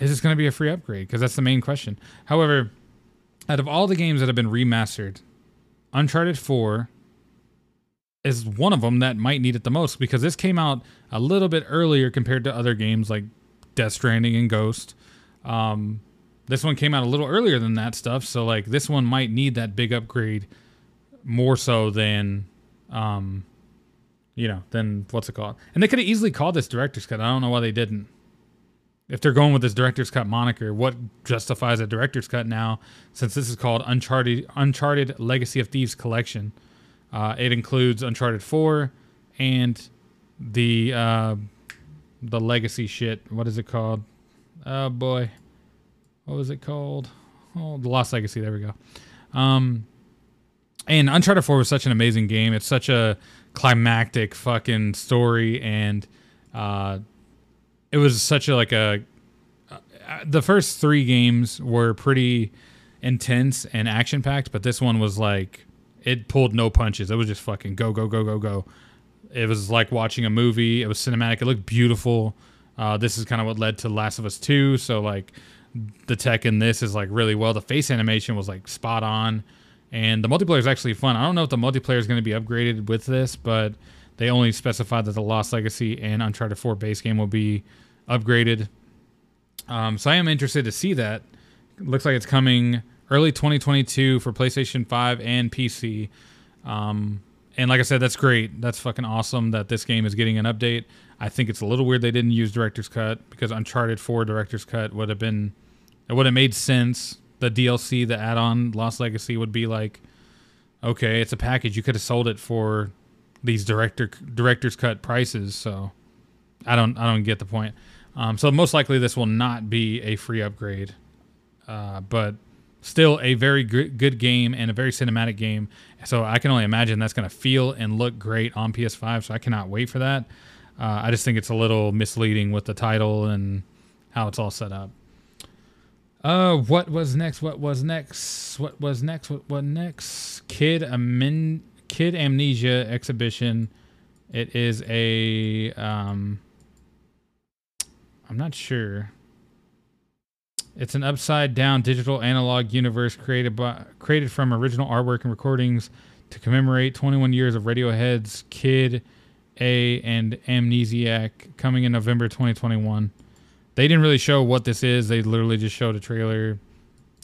[0.00, 1.06] is this going to be a free upgrade?
[1.06, 1.98] Because that's the main question.
[2.24, 2.70] However,
[3.48, 5.20] out of all the games that have been remastered,
[5.92, 6.88] Uncharted 4
[8.24, 11.18] is one of them that might need it the most because this came out a
[11.18, 13.24] little bit earlier compared to other games like
[13.74, 14.94] Death Stranding and Ghost.
[15.44, 16.00] Um,
[16.46, 19.30] this one came out a little earlier than that stuff, so like this one might
[19.30, 20.46] need that big upgrade
[21.24, 22.46] more so than,
[22.90, 23.44] um,
[24.34, 25.56] you know, than what's it called?
[25.74, 27.20] And they could have easily called this director's cut.
[27.20, 28.08] I don't know why they didn't.
[29.10, 30.94] If they're going with this director's cut moniker, what
[31.24, 32.78] justifies a director's cut now?
[33.12, 36.52] Since this is called Uncharted Uncharted Legacy of Thieves Collection.
[37.12, 38.92] Uh, it includes Uncharted 4
[39.38, 39.88] and
[40.38, 41.36] the uh,
[42.22, 43.30] the legacy shit.
[43.32, 44.04] What is it called?
[44.64, 45.30] Oh boy,
[46.24, 47.08] what was it called?
[47.56, 48.40] Oh, the Lost Legacy.
[48.40, 48.74] There we go.
[49.32, 49.86] Um,
[50.86, 52.52] and Uncharted 4 was such an amazing game.
[52.52, 53.18] It's such a
[53.54, 56.06] climactic fucking story, and
[56.54, 57.00] uh,
[57.92, 59.04] it was such a like a.
[59.70, 59.78] Uh,
[60.24, 62.52] the first three games were pretty
[63.02, 65.66] intense and action packed, but this one was like
[66.02, 67.10] it pulled no punches.
[67.10, 68.64] It was just fucking go, go, go, go, go.
[69.32, 70.82] It was like watching a movie.
[70.82, 71.42] It was cinematic.
[71.42, 72.34] It looked beautiful.
[72.78, 74.78] Uh, this is kind of what led to Last of Us 2.
[74.78, 75.32] So, like,
[76.06, 77.52] the tech in this is like really well.
[77.52, 79.44] The face animation was like spot on.
[79.92, 81.16] And the multiplayer is actually fun.
[81.16, 83.74] I don't know if the multiplayer is going to be upgraded with this, but
[84.20, 87.64] they only specified that the Lost Legacy and Uncharted 4 base game will be
[88.06, 88.68] upgraded.
[89.66, 91.22] Um, so I am interested to see that.
[91.78, 96.10] Looks like it's coming early 2022 for PlayStation 5 and PC.
[96.66, 97.22] Um,
[97.56, 98.60] and like I said, that's great.
[98.60, 100.84] That's fucking awesome that this game is getting an update.
[101.18, 104.66] I think it's a little weird they didn't use Director's Cut because Uncharted 4 Director's
[104.66, 105.54] Cut would have been,
[106.10, 107.16] it would have made sense.
[107.38, 110.02] The DLC, the add on Lost Legacy would be like,
[110.84, 111.74] okay, it's a package.
[111.74, 112.90] You could have sold it for
[113.42, 115.54] these director director's cut prices.
[115.54, 115.92] So
[116.66, 117.74] I don't I don't get the point.
[118.16, 120.94] Um, so most likely this will not be a free upgrade.
[121.68, 122.34] Uh, but
[122.82, 125.68] still a very good game and a very cinematic game.
[126.04, 129.24] So I can only imagine that's going to feel and look great on PS5.
[129.24, 130.24] So I cannot wait for that.
[130.78, 133.62] Uh, I just think it's a little misleading with the title and
[134.10, 134.90] how it's all set up.
[136.24, 137.40] Uh, what was next?
[137.40, 138.58] What was next?
[138.58, 139.30] What was next?
[139.30, 140.48] What was next?
[140.48, 143.68] Kid Amin- Kid A Mnesia exhibition.
[144.32, 146.38] It is a um.
[148.28, 149.10] I'm not sure.
[150.76, 155.90] It's an upside down digital analog universe created by created from original artwork and recordings
[156.30, 159.02] to commemorate 21 years of Radiohead's Kid
[159.60, 163.10] A and Amnesiac coming in November 2021.
[163.74, 165.08] They didn't really show what this is.
[165.08, 166.60] They literally just showed a trailer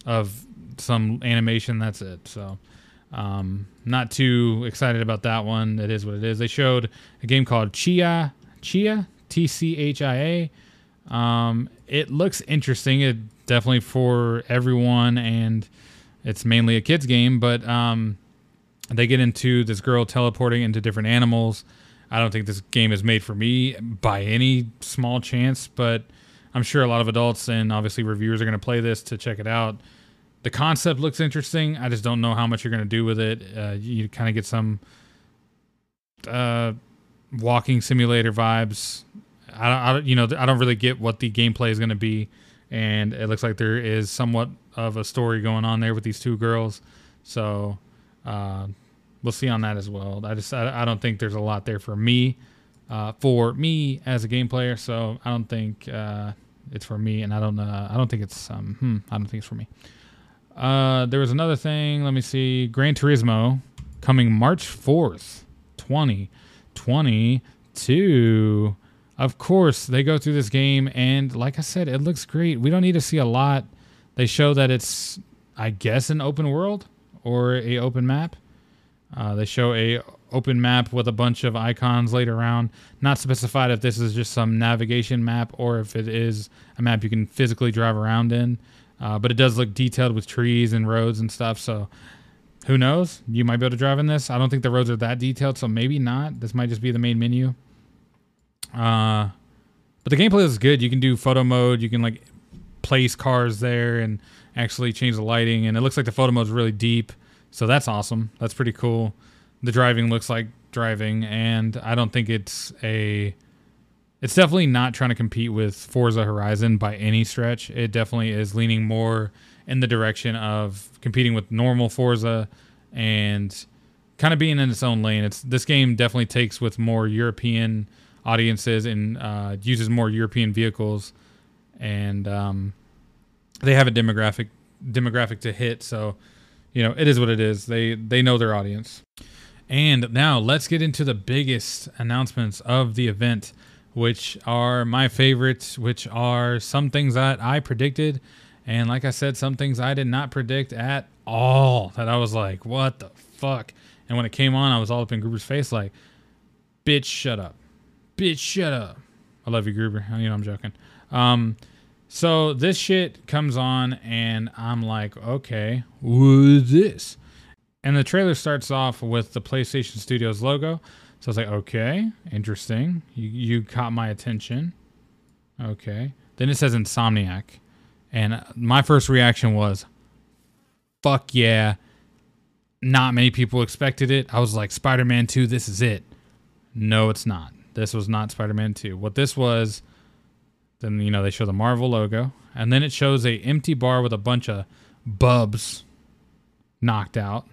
[0.05, 0.44] of
[0.79, 1.79] some animation.
[1.79, 2.26] That's it.
[2.26, 2.59] So,
[3.12, 5.79] um, not too excited about that one.
[5.79, 6.38] It is what it is.
[6.38, 6.90] They showed
[7.23, 11.14] a game called Tchia, Tchia, T C H I A.
[11.14, 13.01] Um, it looks interesting.
[13.01, 15.69] It definitely for everyone, and
[16.25, 17.38] it's mainly a kids game.
[17.38, 18.19] But um,
[18.90, 21.64] they get into this girl teleporting into different animals.
[22.11, 26.05] I don't think this game is made for me by any small chance, but
[26.55, 29.19] I'm sure a lot of adults and obviously reviewers are going to play this to
[29.19, 29.81] check it out.
[30.46, 31.76] The concept looks interesting.
[31.76, 33.42] I just don't know how much you're going to do with it.
[33.56, 34.78] Uh, you kind of get some
[36.28, 36.72] uh,
[37.40, 39.02] walking simulator vibes.
[39.52, 41.88] I don't, I don't, you know, I don't really get what the gameplay is going
[41.88, 42.28] to be,
[42.70, 46.20] and it looks like there is somewhat of a story going on there with these
[46.20, 46.80] two girls.
[47.24, 47.78] So
[48.24, 48.68] uh,
[49.24, 50.24] we'll see on that as well.
[50.24, 52.37] I just I, I don't think there's a lot there for me,
[52.88, 54.76] uh, for me as a game player.
[54.76, 56.35] So I don't think uh,
[56.70, 59.26] it's for me, and I don't uh, I don't think it's um hmm, I don't
[59.26, 59.66] think it's for me.
[60.57, 62.03] Uh, there was another thing.
[62.03, 62.66] Let me see.
[62.66, 63.61] Gran Turismo
[64.01, 65.45] coming March fourth,
[65.77, 66.31] twenty
[66.75, 67.42] twenty
[67.75, 68.75] two.
[69.19, 72.61] Of course, they go through this game, and like I said, it looks great.
[72.61, 73.64] We don't need to see a lot.
[74.14, 75.19] They show that it's,
[75.57, 76.87] I guess, an open world
[77.23, 78.37] or a open map.
[79.16, 80.01] Uh, they show a
[80.33, 82.71] open map with a bunch of icons laid around.
[83.01, 87.05] Not specified if this is just some navigation map or if it is a map
[87.05, 88.59] you can physically drive around in.
[89.00, 91.59] Uh, but it does look detailed with trees and roads and stuff.
[91.59, 91.88] So
[92.66, 93.22] who knows?
[93.28, 94.30] You might be able to drive in this.
[94.30, 96.40] I don't think the roads are that detailed, so maybe not.
[96.40, 97.54] This might just be the main menu.
[98.74, 99.28] Uh,
[100.02, 100.82] but the gameplay is good.
[100.82, 101.80] You can do photo mode.
[101.82, 102.22] You can like
[102.82, 104.20] place cars there and
[104.54, 105.66] actually change the lighting.
[105.66, 107.12] And it looks like the photo mode is really deep.
[107.50, 108.30] So that's awesome.
[108.38, 109.14] That's pretty cool.
[109.62, 113.35] The driving looks like driving, and I don't think it's a.
[114.22, 117.70] It's definitely not trying to compete with Forza Horizon by any stretch.
[117.70, 119.31] It definitely is leaning more
[119.66, 122.48] in the direction of competing with normal Forza
[122.92, 123.66] and
[124.18, 125.24] kind of being in its own lane.
[125.24, 127.88] It's this game definitely takes with more European
[128.24, 131.12] audiences and uh, uses more European vehicles,
[131.79, 132.72] and um,
[133.61, 134.48] they have a demographic
[134.90, 135.83] demographic to hit.
[135.83, 136.16] So
[136.72, 137.66] you know, it is what it is.
[137.66, 139.02] They they know their audience.
[139.68, 143.52] And now let's get into the biggest announcements of the event,
[143.96, 148.20] which are my favorites, which are some things that I predicted.
[148.66, 151.94] And like I said, some things I did not predict at all.
[151.96, 153.72] That I was like, what the fuck?
[154.06, 155.92] And when it came on, I was all up in Gruber's face, like,
[156.85, 157.54] bitch, shut up.
[158.18, 158.98] Bitch, shut up.
[159.46, 160.04] I love you, Gruber.
[160.11, 160.74] You know, I'm joking.
[161.11, 161.56] Um,
[162.06, 167.16] so this shit comes on, and I'm like, okay, what is this?
[167.82, 170.82] And the trailer starts off with the PlayStation Studios logo.
[171.20, 173.02] So I was like, okay, interesting.
[173.14, 174.72] You, you caught my attention.
[175.62, 176.12] Okay.
[176.37, 177.44] Then it says Insomniac.
[178.12, 179.87] And uh, my first reaction was,
[181.02, 181.76] fuck yeah.
[182.83, 184.33] Not many people expected it.
[184.33, 186.05] I was like, Spider Man 2, this is it.
[186.74, 187.52] No, it's not.
[187.74, 188.96] This was not Spider Man 2.
[188.96, 189.83] What this was
[190.81, 194.02] then you know they show the Marvel logo, and then it shows a empty bar
[194.02, 194.66] with a bunch of
[195.05, 195.85] bubs
[196.81, 197.46] knocked out.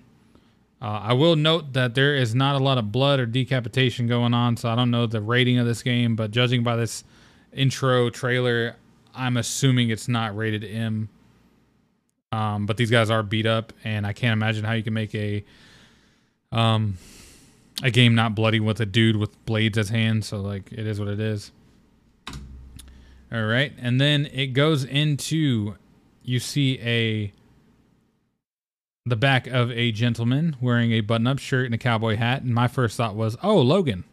[0.84, 4.34] Uh, I will note that there is not a lot of blood or decapitation going
[4.34, 7.06] on, so I don't know the rating of this game, but judging by this
[7.54, 8.76] intro trailer,
[9.16, 11.08] I'm assuming it's not rated M.
[12.34, 15.16] Um, but these guys are beat up, and I can't imagine how you can make
[15.16, 15.46] a
[16.52, 16.98] um,
[17.82, 20.28] a game not bloody with a dude with blades as hands.
[20.28, 21.52] So like, it is what it is.
[23.32, 23.72] All right.
[23.80, 25.76] And then it goes into
[26.24, 27.32] you see a
[29.06, 32.68] the back of a gentleman wearing a button-up shirt and a cowboy hat and my
[32.68, 34.04] first thought was, "Oh, Logan."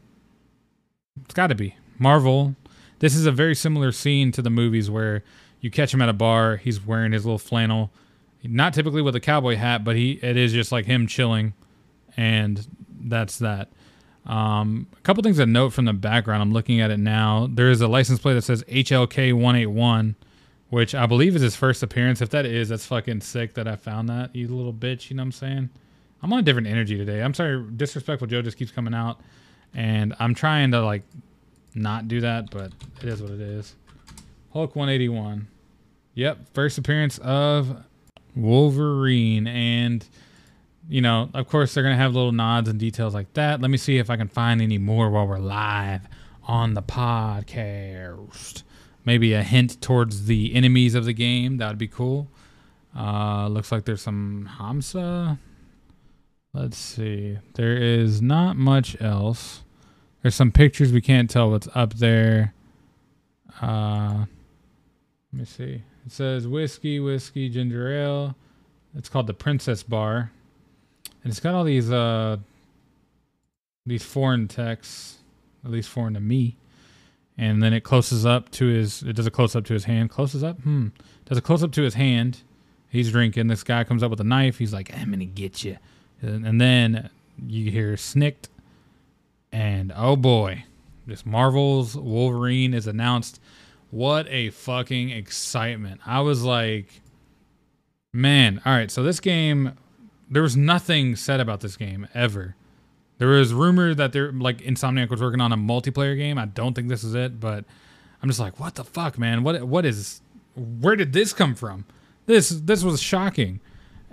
[1.24, 1.76] It's got to be.
[1.98, 2.57] Marvel.
[2.98, 5.22] This is a very similar scene to the movies where
[5.61, 7.90] you catch him at a bar, he's wearing his little flannel,
[8.42, 11.55] not typically with a cowboy hat, but he it is just like him chilling
[12.16, 12.66] and
[13.03, 13.70] that's that.
[14.26, 16.42] Um, a couple things to note from the background.
[16.42, 17.48] I'm looking at it now.
[17.50, 20.14] There is a license plate that says HLK 181,
[20.70, 22.20] which I believe is his first appearance.
[22.22, 24.35] If that is, that's fucking sick that I found that.
[24.35, 25.11] You little bitch.
[25.11, 25.70] You know what I'm saying?
[26.22, 27.22] I'm on a different energy today.
[27.22, 27.64] I'm sorry.
[27.76, 29.20] Disrespectful Joe just keeps coming out,
[29.74, 31.02] and I'm trying to like
[31.74, 33.74] not do that, but it is what it is.
[34.52, 35.46] Hulk 181.
[36.14, 37.85] Yep, first appearance of
[38.35, 40.04] Wolverine and
[40.88, 43.61] you know, of course, they're going to have little nods and details like that.
[43.61, 46.02] Let me see if I can find any more while we're live
[46.42, 48.64] on the podcast.
[49.04, 51.56] Maybe a hint towards the enemies of the game.
[51.56, 52.28] That would be cool.
[52.96, 55.38] Uh, looks like there's some Hamsa.
[56.52, 57.38] Let's see.
[57.54, 59.62] There is not much else.
[60.22, 62.54] There's some pictures we can't tell what's up there.
[63.62, 64.24] Uh,
[65.32, 65.82] let me see.
[66.06, 68.36] It says whiskey, whiskey, ginger ale.
[68.96, 70.32] It's called the Princess Bar,
[71.22, 72.38] and it's got all these uh
[73.86, 75.18] these foreign texts,
[75.64, 76.56] at least foreign to me.
[77.40, 79.03] And then it closes up to his.
[79.03, 80.11] It does a close up to his hand.
[80.11, 80.61] Closes up.
[80.61, 80.88] Hmm.
[81.24, 82.42] Does a close up to his hand.
[82.90, 83.46] He's drinking.
[83.46, 84.59] This guy comes up with a knife.
[84.59, 85.79] He's like, "I'm gonna get you,"
[86.20, 87.09] and, then
[87.46, 88.50] you hear snicked,
[89.50, 90.64] and oh boy,
[91.07, 93.40] this Marvel's Wolverine is announced.
[93.90, 96.03] What a fucking excitement!
[96.05, 97.00] I was like,
[98.12, 98.90] man, all right.
[98.90, 99.79] So this game,
[100.29, 102.55] there was nothing said about this game ever.
[103.20, 106.38] There was rumor that they're like Insomniac was working on a multiplayer game.
[106.38, 107.66] I don't think this is it, but
[108.22, 109.42] I'm just like, what the fuck, man?
[109.42, 110.22] What what is?
[110.56, 111.85] Where did this come from?
[112.24, 113.61] This this was shocking,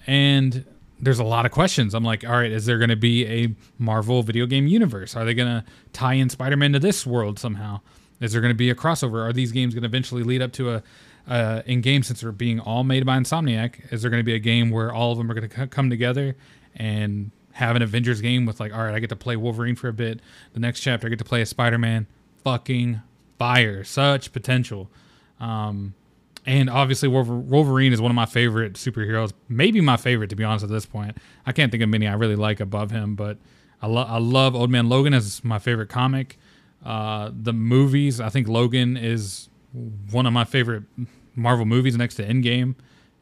[0.05, 0.65] and
[0.99, 1.93] there's a lot of questions.
[1.93, 5.15] I'm like, all right, is there going to be a Marvel video game universe?
[5.15, 7.79] Are they going to tie in Spider-Man to this world somehow?
[8.19, 9.25] Is there going to be a crossover?
[9.25, 10.83] Are these games going to eventually lead up to a
[11.29, 13.93] uh, in game since they're being all made by Insomniac?
[13.93, 15.67] Is there going to be a game where all of them are going to c-
[15.67, 16.35] come together
[16.75, 19.87] and have an Avengers game with like, all right, I get to play Wolverine for
[19.87, 20.19] a bit.
[20.53, 22.05] The next chapter, I get to play a Spider-Man.
[22.43, 23.01] Fucking
[23.39, 24.91] fire, such potential.
[25.39, 25.95] Um,
[26.45, 29.33] and obviously, Wolverine is one of my favorite superheroes.
[29.49, 31.17] Maybe my favorite, to be honest, at this point.
[31.47, 33.37] I can't think of many I really like above him, but
[33.81, 36.37] I, lo- I love Old Man Logan as my favorite comic.
[36.85, 39.49] Uh, the movies, I think Logan is
[40.11, 40.83] one of my favorite
[41.35, 42.75] Marvel movies next to Endgame.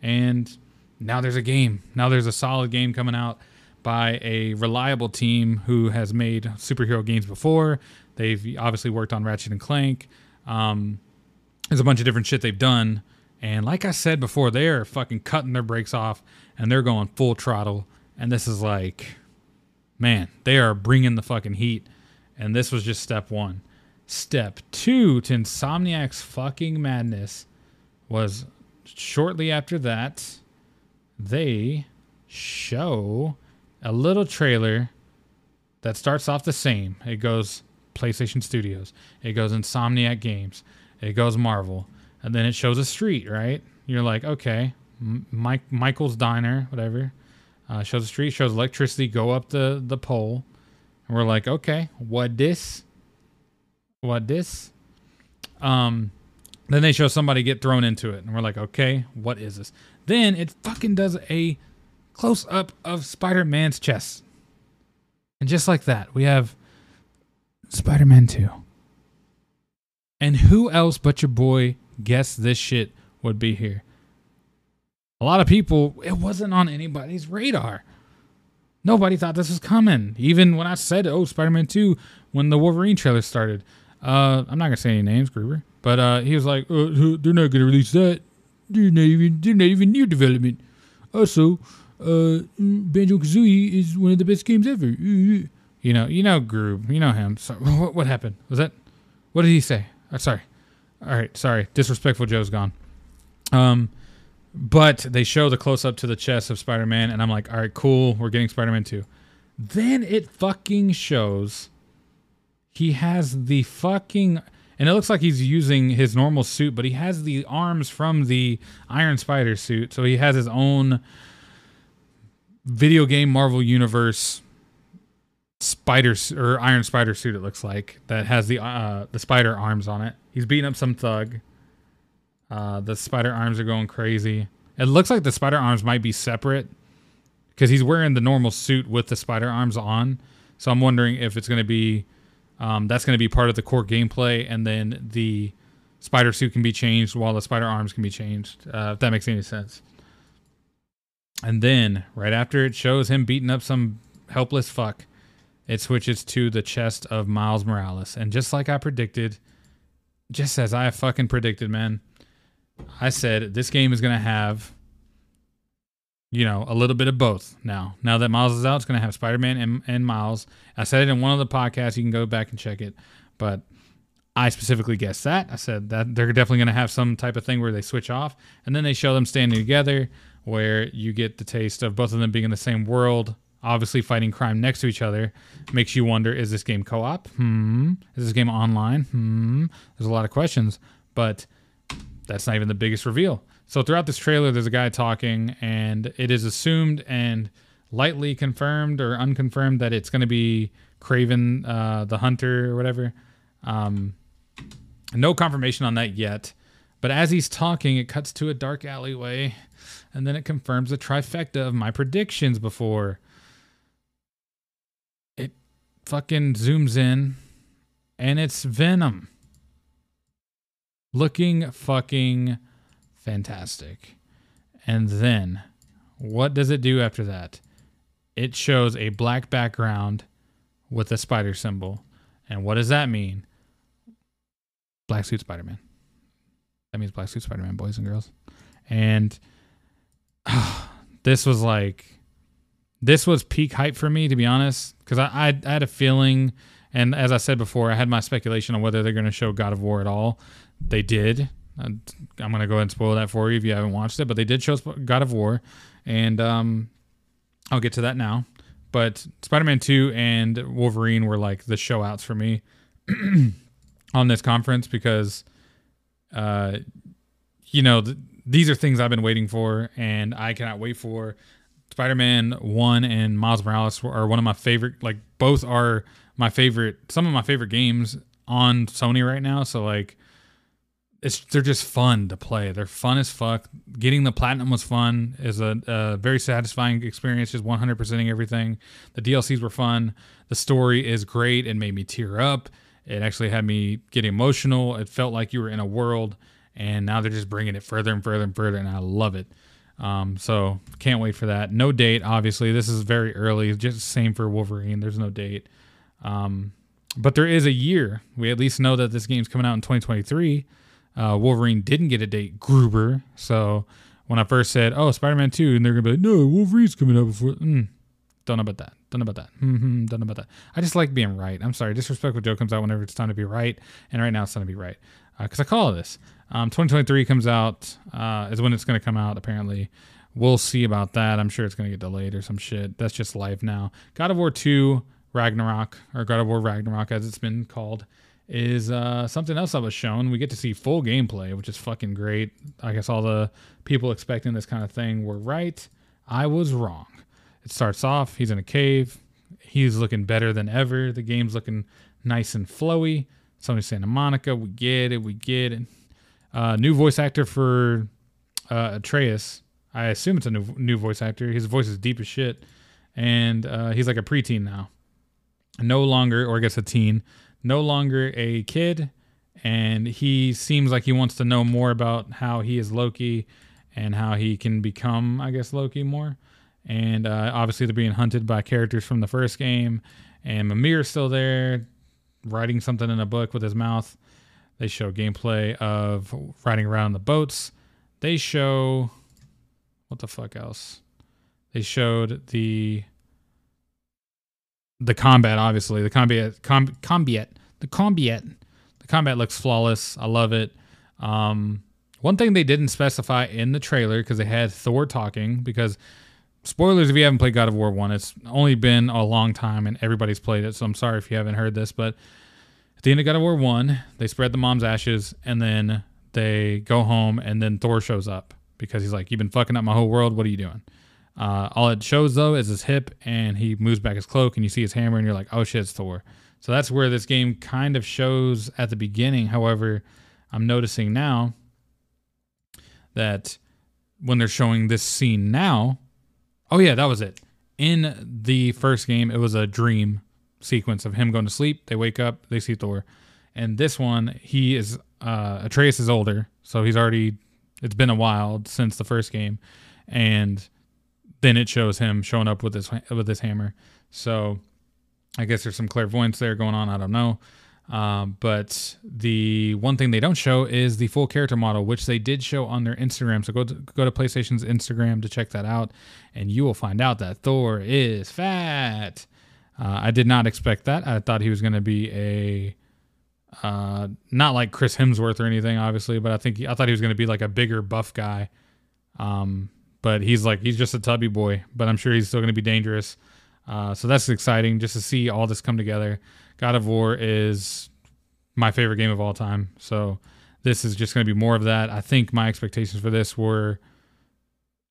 [0.03, 0.55] And
[0.99, 1.83] now there's a game.
[1.95, 3.39] Now there's a solid game coming out
[3.85, 7.79] by a reliable team who has made superhero games before.
[8.15, 10.09] They've obviously worked on Ratchet and Clank.
[10.47, 10.99] Um,
[11.69, 13.03] there's a bunch of different shit they've done.
[13.43, 16.23] And like I said before, they are fucking cutting their brakes off
[16.57, 17.85] and they're going full throttle.
[18.17, 19.17] And this is like,
[19.99, 21.85] man, they are bringing the fucking heat.
[22.39, 23.61] And this was just step one.
[24.07, 27.45] Step two to Insomniac's fucking madness
[28.09, 28.47] was
[28.83, 30.39] shortly after that,
[31.19, 31.85] they
[32.25, 33.37] show
[33.85, 34.89] a little trailer
[35.81, 36.95] that starts off the same.
[37.05, 37.61] It goes
[37.93, 40.63] PlayStation Studios, it goes Insomniac Games,
[40.99, 41.87] it goes Marvel,
[42.21, 43.61] and then it shows a street, right?
[43.85, 47.13] You're like, okay, Mike Michael's Diner, whatever.
[47.67, 50.43] Uh, shows a street, shows electricity go up the the pole,
[51.07, 52.83] and we're like, okay, what this?
[54.01, 54.71] What this?
[55.61, 56.11] Um,
[56.69, 59.71] then they show somebody get thrown into it, and we're like, okay, what is this?
[60.05, 61.57] Then it fucking does a
[62.15, 64.23] close up of Spider Man's chest,
[65.39, 66.55] and just like that, we have
[67.69, 68.49] Spider Man Two.
[70.19, 73.83] And who else but your boy guess this shit would be here.
[75.21, 77.83] A lot of people, it wasn't on anybody's radar.
[78.83, 80.15] Nobody thought this was coming.
[80.17, 81.97] Even when I said, oh, Spider Man 2,
[82.31, 83.63] when the Wolverine trailer started.
[84.01, 85.63] Uh, I'm not going to say any names, Gruber.
[85.81, 88.21] But uh, he was like, uh, they're not going to release that.
[88.69, 90.59] They're not even, they're not even near development.
[91.13, 91.59] Also,
[91.99, 94.85] uh, Banjo Kazooie is one of the best games ever.
[94.85, 96.89] You know, you know Groob.
[96.89, 97.37] You know him.
[97.37, 98.35] So, what, what happened?
[98.49, 98.71] Was that?
[99.33, 99.87] What did he say?
[100.11, 100.41] Uh, sorry.
[101.05, 101.67] All right, sorry.
[101.73, 102.71] Disrespectful Joe's gone.
[103.51, 103.89] Um,
[104.53, 107.53] but they show the close up to the chest of Spider Man, and I'm like,
[107.53, 108.15] all right, cool.
[108.15, 109.03] We're getting Spider Man 2.
[109.59, 111.69] Then it fucking shows
[112.71, 114.41] he has the fucking.
[114.77, 118.25] And it looks like he's using his normal suit, but he has the arms from
[118.25, 119.93] the Iron Spider suit.
[119.93, 120.99] So he has his own
[122.65, 124.41] video game Marvel Universe
[125.61, 129.87] spider or iron spider suit it looks like that has the uh the spider arms
[129.87, 130.15] on it.
[130.31, 131.39] He's beating up some thug.
[132.51, 134.47] Uh the spider arms are going crazy.
[134.77, 136.67] It looks like the spider arms might be separate
[137.49, 140.19] because he's wearing the normal suit with the spider arms on.
[140.57, 142.05] So i'm wondering if it's going to be
[142.59, 145.51] um that's going to be part of the core gameplay and then the
[145.99, 149.09] spider suit can be changed while the spider arms can be changed uh, if that
[149.09, 149.81] makes any sense
[151.45, 155.05] and then right after it shows him beating up some helpless fuck
[155.67, 158.15] it switches to the chest of Miles Morales.
[158.15, 159.37] And just like I predicted,
[160.31, 162.01] just as I fucking predicted, man,
[163.01, 164.73] I said this game is going to have,
[166.31, 167.95] you know, a little bit of both now.
[168.03, 170.45] Now that Miles is out, it's going to have Spider Man and, and Miles.
[170.77, 171.97] I said it in one of the podcasts.
[171.97, 172.93] You can go back and check it.
[173.37, 173.61] But
[174.35, 175.49] I specifically guessed that.
[175.51, 178.09] I said that they're definitely going to have some type of thing where they switch
[178.09, 178.35] off.
[178.65, 180.09] And then they show them standing together
[180.45, 183.99] where you get the taste of both of them being in the same world obviously
[184.01, 185.33] fighting crime next to each other
[185.73, 187.27] makes you wonder is this game co-op?
[187.29, 187.93] Hmm.
[188.15, 189.03] Is this game online?
[189.05, 189.65] Hmm.
[189.97, 190.79] There's a lot of questions
[191.15, 191.45] but
[192.27, 193.43] that's not even the biggest reveal.
[193.67, 197.49] So throughout this trailer there's a guy talking and it is assumed and
[197.91, 200.71] lightly confirmed or unconfirmed that it's going to be
[201.01, 203.13] Kraven uh, the Hunter or whatever.
[203.63, 204.13] Um,
[205.13, 206.53] no confirmation on that yet.
[207.01, 209.53] But as he's talking, it cuts to a dark alleyway,
[210.15, 213.19] and then it confirms the trifecta of my predictions before.
[215.35, 215.51] It
[216.05, 217.35] fucking zooms in,
[218.17, 219.27] and it's Venom.
[221.11, 222.57] Looking fucking
[223.13, 224.15] fantastic.
[224.87, 225.63] And then,
[226.17, 227.59] what does it do after that?
[228.37, 230.23] It shows a black background
[230.89, 232.05] with a spider symbol.
[232.47, 233.45] And what does that mean?
[235.09, 235.79] Black suit Spider Man.
[236.93, 238.31] That means Black suit Spider Man, boys and girls.
[238.89, 239.37] And
[241.23, 242.05] this was like,
[243.01, 245.87] this was peak hype for me, to be honest, because I, I, I had a
[245.87, 246.53] feeling,
[246.93, 249.51] and as I said before, I had my speculation on whether they're going to show
[249.51, 250.39] God of War at all.
[250.79, 251.49] They did.
[251.77, 252.01] I'm
[252.37, 254.37] going to go ahead and spoil that for you if you haven't watched it, but
[254.37, 255.61] they did show God of War,
[256.05, 256.89] and um,
[257.71, 258.45] I'll get to that now.
[258.91, 262.61] But Spider Man 2 and Wolverine were like the show outs for me
[264.13, 265.43] on this conference because,
[266.33, 266.77] uh,
[267.65, 268.01] you know,
[268.45, 271.35] these are things I've been waiting for and I cannot wait for.
[271.91, 276.03] Spider Man 1 and Miles Morales are one of my favorite, like, both are
[276.37, 278.17] my favorite, some of my favorite games
[278.47, 279.63] on Sony right now.
[279.63, 280.17] So, like,
[281.25, 282.71] it's they're just fun to play.
[282.71, 283.67] They're fun as fuck.
[283.97, 285.35] Getting the platinum was fun.
[285.39, 287.51] is a, a very satisfying experience.
[287.51, 288.77] Just 100%ing everything.
[289.13, 290.13] The DLCs were fun.
[290.49, 291.65] The story is great.
[291.65, 292.69] It made me tear up.
[293.07, 294.97] It actually had me get emotional.
[294.97, 296.37] It felt like you were in a world,
[296.75, 299.47] and now they're just bringing it further and further and further, and I love it.
[299.97, 301.71] Um, so can't wait for that.
[301.71, 302.71] No date, obviously.
[302.71, 303.73] This is very early.
[303.75, 304.99] Just same for Wolverine.
[304.99, 305.69] There's no date.
[306.23, 306.73] Um,
[307.15, 308.21] but there is a year.
[308.35, 310.65] We at least know that this game's coming out in 2023.
[311.15, 313.23] Uh, Wolverine didn't get a date, Gruber.
[313.35, 313.85] So
[314.27, 317.17] when I first said, "Oh, Spider-Man 2," and they're gonna be like, "No, Wolverine's coming
[317.17, 317.87] out before." Mm,
[318.45, 318.93] don't know about that.
[319.09, 319.49] Don't know about that.
[319.61, 320.47] Mm-hmm, don't know about that.
[320.75, 321.61] I just like being right.
[321.63, 321.93] I'm sorry.
[321.93, 323.79] Disrespectful Joe comes out whenever it's time to be right,
[324.11, 324.97] and right now it's time to be right
[325.39, 326.19] because uh, I call this.
[326.51, 329.37] Um, 2023 comes out uh, is when it's gonna come out.
[329.37, 329.89] Apparently,
[330.35, 331.39] we'll see about that.
[331.39, 332.97] I'm sure it's gonna get delayed or some shit.
[332.97, 333.91] That's just life now.
[334.13, 338.05] God of War 2 Ragnarok or God of War Ragnarok as it's been called
[338.47, 340.29] is uh, something else that was shown.
[340.29, 342.51] We get to see full gameplay, which is fucking great.
[342.81, 343.51] I guess all the
[343.85, 345.87] people expecting this kind of thing were right.
[346.27, 347.07] I was wrong.
[347.63, 349.17] It starts off, he's in a cave.
[349.59, 351.11] He's looking better than ever.
[351.11, 351.85] The game's looking
[352.23, 353.25] nice and flowy.
[353.65, 354.55] Somebody's Santa Monica.
[354.55, 355.21] We get it.
[355.21, 355.81] We get it.
[356.53, 358.07] Uh, new voice actor for
[358.69, 359.61] uh, Atreus.
[359.93, 361.51] I assume it's a new, new voice actor.
[361.51, 362.63] His voice is deep as shit.
[363.15, 364.89] And uh, he's like a preteen now.
[365.79, 367.23] No longer, or I guess a teen
[367.65, 369.09] no longer a kid,
[369.63, 373.47] and he seems like he wants to know more about how he is Loki
[373.95, 376.37] and how he can become, I guess, Loki more.
[376.85, 380.01] And uh, obviously, they're being hunted by characters from the first game,
[380.43, 381.87] and Mimir's still there,
[382.45, 384.17] writing something in a book with his mouth.
[384.77, 386.33] They show gameplay of
[386.63, 387.71] riding around the boats.
[388.19, 389.09] They show
[390.07, 391.01] what the fuck else?
[391.73, 393.03] They showed the
[395.01, 397.49] the combat, obviously, the combat, com- combat,
[397.81, 398.43] the combat,
[398.99, 400.17] the combat looks flawless.
[400.17, 400.71] I love it.
[401.19, 401.83] Um,
[402.21, 405.97] one thing they didn't specify in the trailer because they had Thor talking because
[406.65, 409.87] spoilers if you haven't played God of War 1 it's only been a long time
[409.87, 412.15] and everybody's played it so I'm sorry if you haven't heard this but
[412.97, 416.03] at the end of God of War 1 they spread the mom's ashes and then
[416.33, 419.83] they go home and then Thor shows up because he's like you've been fucking up
[419.83, 420.81] my whole world what are you doing
[421.37, 424.63] uh, all it shows though is his hip, and he moves back his cloak, and
[424.63, 426.23] you see his hammer, and you're like, oh shit, it's Thor.
[426.59, 429.47] So that's where this game kind of shows at the beginning.
[429.47, 430.03] However,
[430.51, 431.53] I'm noticing now
[433.13, 433.57] that
[434.21, 435.99] when they're showing this scene now,
[436.71, 437.39] oh yeah, that was it.
[437.77, 440.21] In the first game, it was a dream
[440.61, 441.87] sequence of him going to sleep.
[441.87, 443.05] They wake up, they see Thor,
[443.53, 447.37] and this one, he is uh, Atreus is older, so he's already.
[447.81, 449.59] It's been a while since the first game,
[450.07, 450.67] and
[451.41, 453.73] then it shows him showing up with his with his hammer.
[454.11, 454.59] So
[455.37, 456.89] I guess there's some clairvoyance there going on.
[456.89, 457.39] I don't know.
[457.89, 462.17] Um, but the one thing they don't show is the full character model, which they
[462.17, 463.45] did show on their Instagram.
[463.45, 465.91] So go to, go to PlayStation's Instagram to check that out,
[466.33, 469.27] and you will find out that Thor is fat.
[469.79, 471.05] Uh, I did not expect that.
[471.05, 472.75] I thought he was going to be a
[473.63, 476.91] uh, not like Chris Hemsworth or anything, obviously, but I think he, I thought he
[476.91, 478.49] was going to be like a bigger buff guy.
[479.17, 479.69] Um,
[480.01, 482.53] but he's like he's just a tubby boy, but I'm sure he's still going to
[482.53, 483.17] be dangerous.
[483.67, 486.19] Uh, so that's exciting just to see all this come together.
[486.57, 487.89] God of War is
[488.55, 490.19] my favorite game of all time, so
[490.63, 491.89] this is just going to be more of that.
[491.89, 493.79] I think my expectations for this were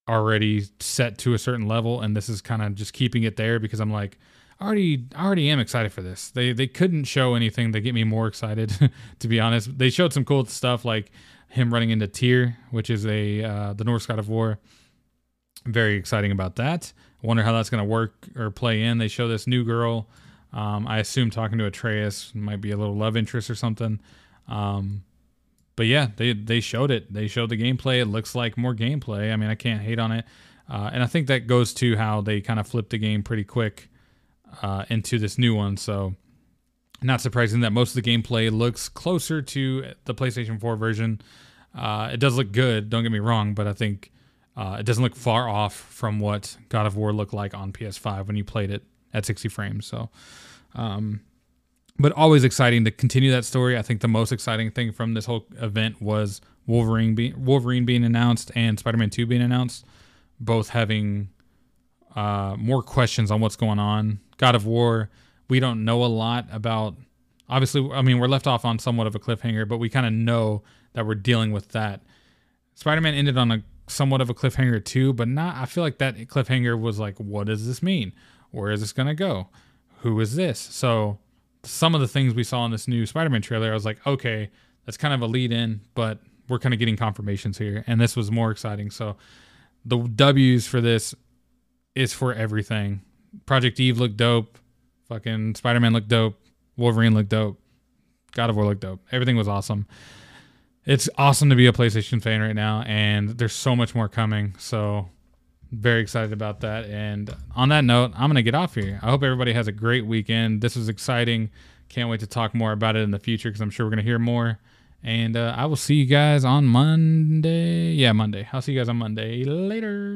[0.08, 3.58] already set to a certain level, and this is kind of just keeping it there
[3.58, 4.18] because I'm like,
[4.60, 6.30] I already, I already am excited for this.
[6.30, 9.76] They they couldn't show anything to get me more excited, to be honest.
[9.78, 11.10] They showed some cool stuff like
[11.48, 14.58] him running into Tyr, which is a uh, the Norse god of war.
[15.66, 16.92] Very exciting about that.
[17.22, 18.98] I wonder how that's going to work or play in.
[18.98, 20.08] They show this new girl.
[20.54, 24.00] Um, I assume talking to Atreus might be a little love interest or something.
[24.48, 25.02] Um,
[25.76, 27.12] but yeah, they they showed it.
[27.12, 28.00] They showed the gameplay.
[28.00, 29.32] It looks like more gameplay.
[29.32, 30.24] I mean, I can't hate on it.
[30.70, 33.44] Uh, and I think that goes to how they kind of flipped the game pretty
[33.44, 33.88] quick
[34.62, 35.76] uh, into this new one.
[35.76, 36.14] So
[37.02, 41.20] not surprising that most of the gameplay looks closer to the PlayStation 4 version.
[41.76, 44.10] Uh, it does look good, don't get me wrong, but I think
[44.56, 48.26] uh, it doesn't look far off from what God of War looked like on PS5
[48.26, 48.84] when you played it
[49.14, 49.86] at 60 frames.
[49.86, 50.10] So,
[50.74, 51.20] um,
[51.98, 53.78] but always exciting to continue that story.
[53.78, 58.04] I think the most exciting thing from this whole event was Wolverine, being Wolverine being
[58.04, 59.84] announced and Spider-Man 2 being announced,
[60.40, 61.28] both having
[62.16, 64.20] uh, more questions on what's going on.
[64.38, 65.10] God of War,
[65.48, 66.96] we don't know a lot about.
[67.48, 70.12] Obviously, I mean, we're left off on somewhat of a cliffhanger, but we kind of
[70.12, 70.62] know
[70.94, 72.02] that we're dealing with that.
[72.74, 75.56] Spider-Man ended on a somewhat of a cliffhanger too, but not.
[75.56, 78.12] I feel like that cliffhanger was like, what does this mean?
[78.54, 79.48] Where is this gonna go?
[80.00, 80.58] Who is this?
[80.58, 81.18] So
[81.62, 84.50] some of the things we saw in this new Spider-Man trailer, I was like, okay,
[84.84, 88.16] that's kind of a lead in, but we're kind of getting confirmations here, and this
[88.16, 88.90] was more exciting.
[88.90, 89.16] So
[89.84, 91.14] the W's for this
[91.94, 93.00] is for everything.
[93.46, 94.58] Project Eve looked dope.
[95.08, 96.38] Fucking Spider-Man looked dope.
[96.76, 97.60] Wolverine looked dope.
[98.32, 99.00] God of War looked dope.
[99.12, 99.86] Everything was awesome.
[100.84, 104.54] It's awesome to be a PlayStation fan right now, and there's so much more coming.
[104.58, 105.08] So
[105.74, 106.86] very excited about that.
[106.86, 108.98] And on that note, I'm going to get off here.
[109.02, 110.60] I hope everybody has a great weekend.
[110.60, 111.50] This was exciting.
[111.88, 114.04] Can't wait to talk more about it in the future because I'm sure we're going
[114.04, 114.58] to hear more.
[115.02, 117.92] And uh, I will see you guys on Monday.
[117.92, 118.48] Yeah, Monday.
[118.52, 119.44] I'll see you guys on Monday.
[119.44, 120.12] Later.